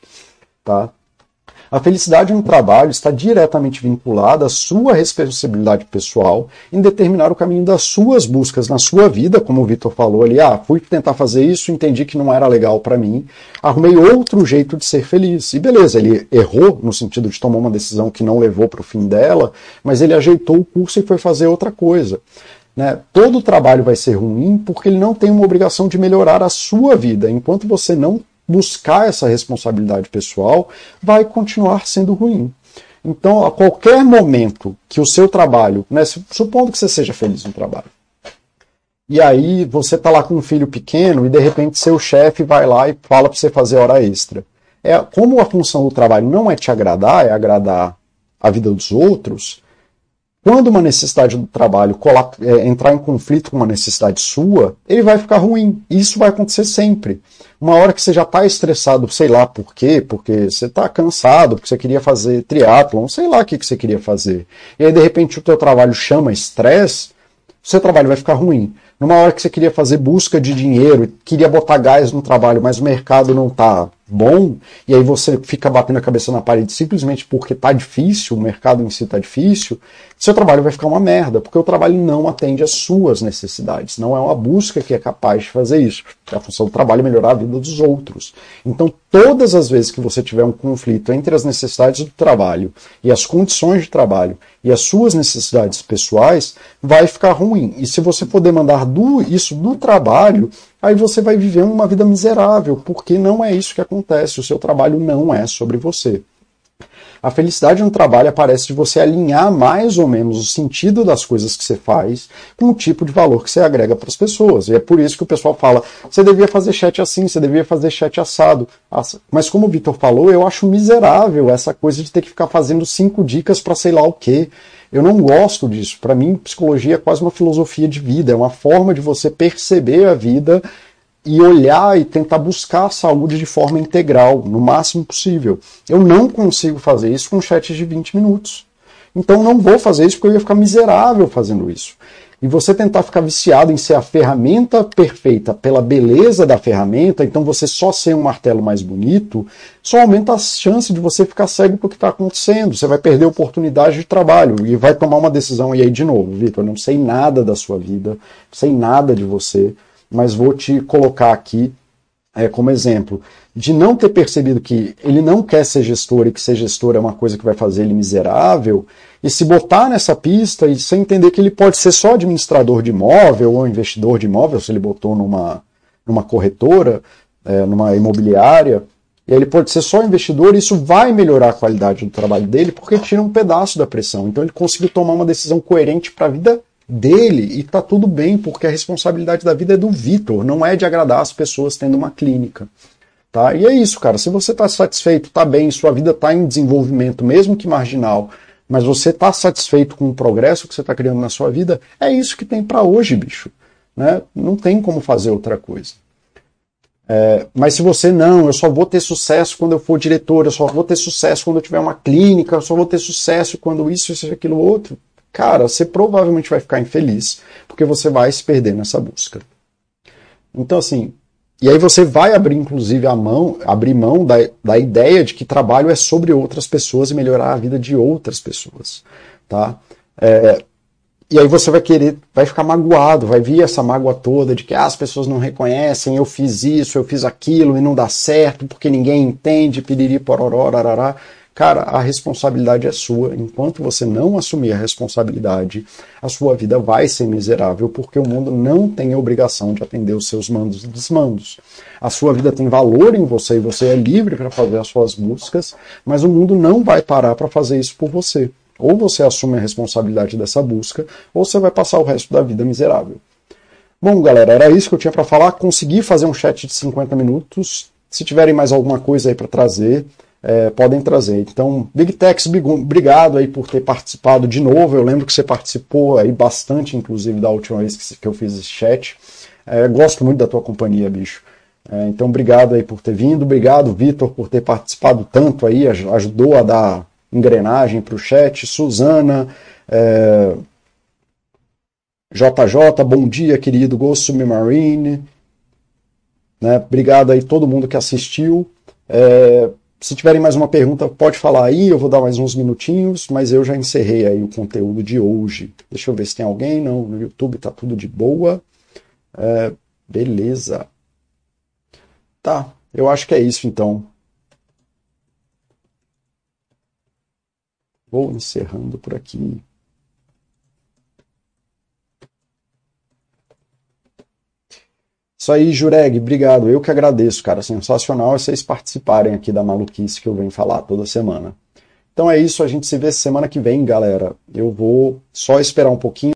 [0.63, 0.89] Tá?
[1.71, 7.63] A felicidade no trabalho está diretamente vinculada à sua responsabilidade pessoal em determinar o caminho
[7.63, 10.37] das suas buscas na sua vida, como o Vitor falou ali.
[10.37, 13.25] Ah, fui tentar fazer isso, entendi que não era legal para mim,
[13.63, 15.53] arrumei outro jeito de ser feliz.
[15.53, 18.83] E beleza, ele errou no sentido de tomar uma decisão que não levou para o
[18.83, 22.19] fim dela, mas ele ajeitou o curso e foi fazer outra coisa.
[22.75, 22.99] Né?
[23.13, 26.97] Todo trabalho vai ser ruim porque ele não tem uma obrigação de melhorar a sua
[26.97, 27.31] vida.
[27.31, 28.19] Enquanto você não
[28.51, 30.69] buscar essa responsabilidade pessoal,
[31.01, 32.53] vai continuar sendo ruim.
[33.03, 37.53] Então, a qualquer momento que o seu trabalho, né, supondo que você seja feliz no
[37.53, 37.89] trabalho,
[39.09, 42.65] e aí você está lá com um filho pequeno e de repente seu chefe vai
[42.65, 44.45] lá e fala para você fazer hora extra.
[44.83, 47.97] É, como a função do trabalho não é te agradar, é agradar
[48.39, 49.61] a vida dos outros,
[50.43, 51.97] quando uma necessidade do trabalho
[52.41, 55.83] é, entrar em conflito com uma necessidade sua, ele vai ficar ruim.
[55.87, 57.21] Isso vai acontecer sempre.
[57.59, 61.55] Uma hora que você já está estressado, sei lá por quê, porque você está cansado,
[61.55, 64.47] porque você queria fazer triatlon, sei lá o que, que você queria fazer.
[64.79, 67.09] E aí, de repente, o teu trabalho chama estresse,
[67.63, 68.73] o seu trabalho vai ficar ruim.
[68.99, 72.79] Numa hora que você queria fazer busca de dinheiro, queria botar gás no trabalho, mas
[72.79, 74.57] o mercado não está bom,
[74.87, 78.83] e aí você fica batendo a cabeça na parede simplesmente porque tá difícil, o mercado
[78.83, 79.79] em si tá difícil,
[80.19, 84.15] seu trabalho vai ficar uma merda, porque o trabalho não atende às suas necessidades, não
[84.15, 86.03] é uma busca que é capaz de fazer isso.
[86.31, 88.33] A função do trabalho é melhorar a vida dos outros.
[88.65, 92.71] Então, todas as vezes que você tiver um conflito entre as necessidades do trabalho
[93.03, 97.73] e as condições de trabalho e as suas necessidades pessoais, vai ficar ruim.
[97.77, 100.51] E se você for demandar do, isso do trabalho,
[100.81, 104.39] aí você vai viver uma vida miserável, porque não é isso que acontece.
[104.39, 106.21] O seu trabalho não é sobre você.
[107.23, 111.55] A felicidade no trabalho aparece de você alinhar mais ou menos o sentido das coisas
[111.55, 112.27] que você faz
[112.57, 114.67] com o tipo de valor que você agrega para as pessoas.
[114.67, 117.63] E é por isso que o pessoal fala: você devia fazer chat assim, você devia
[117.63, 118.67] fazer chat assado.
[119.29, 122.85] Mas como o Vitor falou, eu acho miserável essa coisa de ter que ficar fazendo
[122.87, 124.49] cinco dicas para sei lá o quê.
[124.91, 125.97] Eu não gosto disso.
[126.01, 130.05] Para mim, psicologia é quase uma filosofia de vida, é uma forma de você perceber
[130.05, 130.61] a vida
[131.25, 135.59] e olhar e tentar buscar a saúde de forma integral, no máximo possível.
[135.87, 138.65] Eu não consigo fazer isso com chats de 20 minutos.
[139.15, 141.95] Então não vou fazer isso porque eu ia ficar miserável fazendo isso.
[142.41, 147.43] E você tentar ficar viciado em ser a ferramenta perfeita pela beleza da ferramenta, então
[147.43, 149.45] você só ser um martelo mais bonito,
[149.83, 152.75] só aumenta a chance de você ficar cego para o que está acontecendo.
[152.75, 155.75] Você vai perder oportunidade de trabalho e vai tomar uma decisão.
[155.75, 158.17] E aí, de novo, Vitor, não sei nada da sua vida,
[158.51, 159.75] sei nada de você
[160.11, 161.73] mas vou te colocar aqui
[162.35, 163.21] é, como exemplo
[163.53, 166.99] de não ter percebido que ele não quer ser gestor e que ser gestor é
[166.99, 168.85] uma coisa que vai fazer ele miserável,
[169.21, 172.91] e se botar nessa pista e sem entender que ele pode ser só administrador de
[172.91, 175.61] imóvel ou investidor de imóvel, se ele botou numa,
[176.05, 177.03] numa corretora,
[177.43, 178.83] é, numa imobiliária,
[179.27, 182.71] e ele pode ser só investidor, e isso vai melhorar a qualidade do trabalho dele
[182.71, 184.27] porque tira um pedaço da pressão.
[184.27, 186.61] Então ele conseguiu tomar uma decisão coerente para a vida
[186.91, 190.75] dele e tá tudo bem, porque a responsabilidade da vida é do Vitor, não é
[190.75, 192.67] de agradar as pessoas tendo uma clínica.
[193.31, 193.55] Tá?
[193.55, 194.17] E é isso, cara.
[194.17, 198.29] Se você está satisfeito, está bem, sua vida está em desenvolvimento, mesmo que marginal,
[198.67, 202.11] mas você está satisfeito com o progresso que você está criando na sua vida, é
[202.11, 203.49] isso que tem para hoje, bicho.
[203.95, 204.21] Né?
[204.35, 205.93] Não tem como fazer outra coisa.
[207.07, 210.51] É, mas se você não, eu só vou ter sucesso quando eu for diretor, eu
[210.51, 213.89] só vou ter sucesso quando eu tiver uma clínica, eu só vou ter sucesso quando
[213.89, 214.97] isso, isso, aquilo, outro
[215.31, 219.39] cara, você provavelmente vai ficar infeliz, porque você vai se perder nessa busca.
[220.53, 221.13] Então, assim,
[221.61, 225.45] e aí você vai abrir, inclusive, a mão, abrir mão da, da ideia de que
[225.45, 229.03] trabalho é sobre outras pessoas e melhorar a vida de outras pessoas,
[229.47, 229.79] tá?
[230.19, 230.63] É,
[231.31, 234.73] e aí você vai querer, vai ficar magoado, vai vir essa mágoa toda de que
[234.73, 238.67] ah, as pessoas não reconhecem, eu fiz isso, eu fiz aquilo e não dá certo
[238.67, 241.15] porque ninguém entende, piriri, pororó, arará.
[241.55, 243.33] Cara, a responsabilidade é sua.
[243.35, 245.85] Enquanto você não assumir a responsabilidade,
[246.21, 250.27] a sua vida vai ser miserável, porque o mundo não tem obrigação de atender os
[250.27, 251.59] seus mandos e desmandos.
[251.99, 255.13] A sua vida tem valor em você e você é livre para fazer as suas
[255.13, 255.75] buscas,
[256.05, 258.49] mas o mundo não vai parar para fazer isso por você.
[258.81, 262.65] Ou você assume a responsabilidade dessa busca, ou você vai passar o resto da vida
[262.65, 263.17] miserável.
[264.01, 265.51] Bom, galera, era isso que eu tinha para falar.
[265.51, 267.91] Consegui fazer um chat de 50 minutos.
[268.09, 270.05] Se tiverem mais alguma coisa aí para trazer,
[270.41, 271.39] é, podem trazer.
[271.39, 274.95] Então, Big Tex, obrigado aí por ter participado de novo.
[274.95, 278.63] Eu lembro que você participou aí bastante, inclusive, da última vez que eu fiz esse
[278.63, 279.15] chat.
[279.65, 281.43] É, gosto muito da tua companhia, bicho.
[281.89, 283.43] É, então, obrigado aí por ter vindo.
[283.43, 285.87] Obrigado, Vitor, por ter participado tanto aí.
[285.87, 288.67] Ajudou a dar engrenagem para o chat.
[288.67, 289.47] Suzana,
[289.87, 290.55] é...
[292.33, 295.23] JJ, bom dia, querido Ghost Submarine.
[296.59, 296.77] Né?
[296.77, 298.69] Obrigado aí todo mundo que assistiu.
[299.07, 299.69] É...
[299.99, 303.51] Se tiverem mais uma pergunta, pode falar aí, eu vou dar mais uns minutinhos, mas
[303.51, 305.71] eu já encerrei aí o conteúdo de hoje.
[305.91, 306.81] Deixa eu ver se tem alguém.
[306.81, 308.61] Não, no YouTube tá tudo de boa.
[309.37, 309.71] É...
[310.07, 310.87] Beleza.
[312.41, 314.03] Tá, eu acho que é isso então.
[318.11, 319.63] Vou encerrando por aqui.
[325.41, 326.69] Isso aí, Jureg, obrigado.
[326.69, 327.63] Eu que agradeço, cara.
[327.63, 331.55] Sensacional vocês participarem aqui da maluquice que eu venho falar toda semana.
[332.13, 334.35] Então é isso, a gente se vê semana que vem, galera.
[334.53, 336.29] Eu vou só esperar um pouquinho.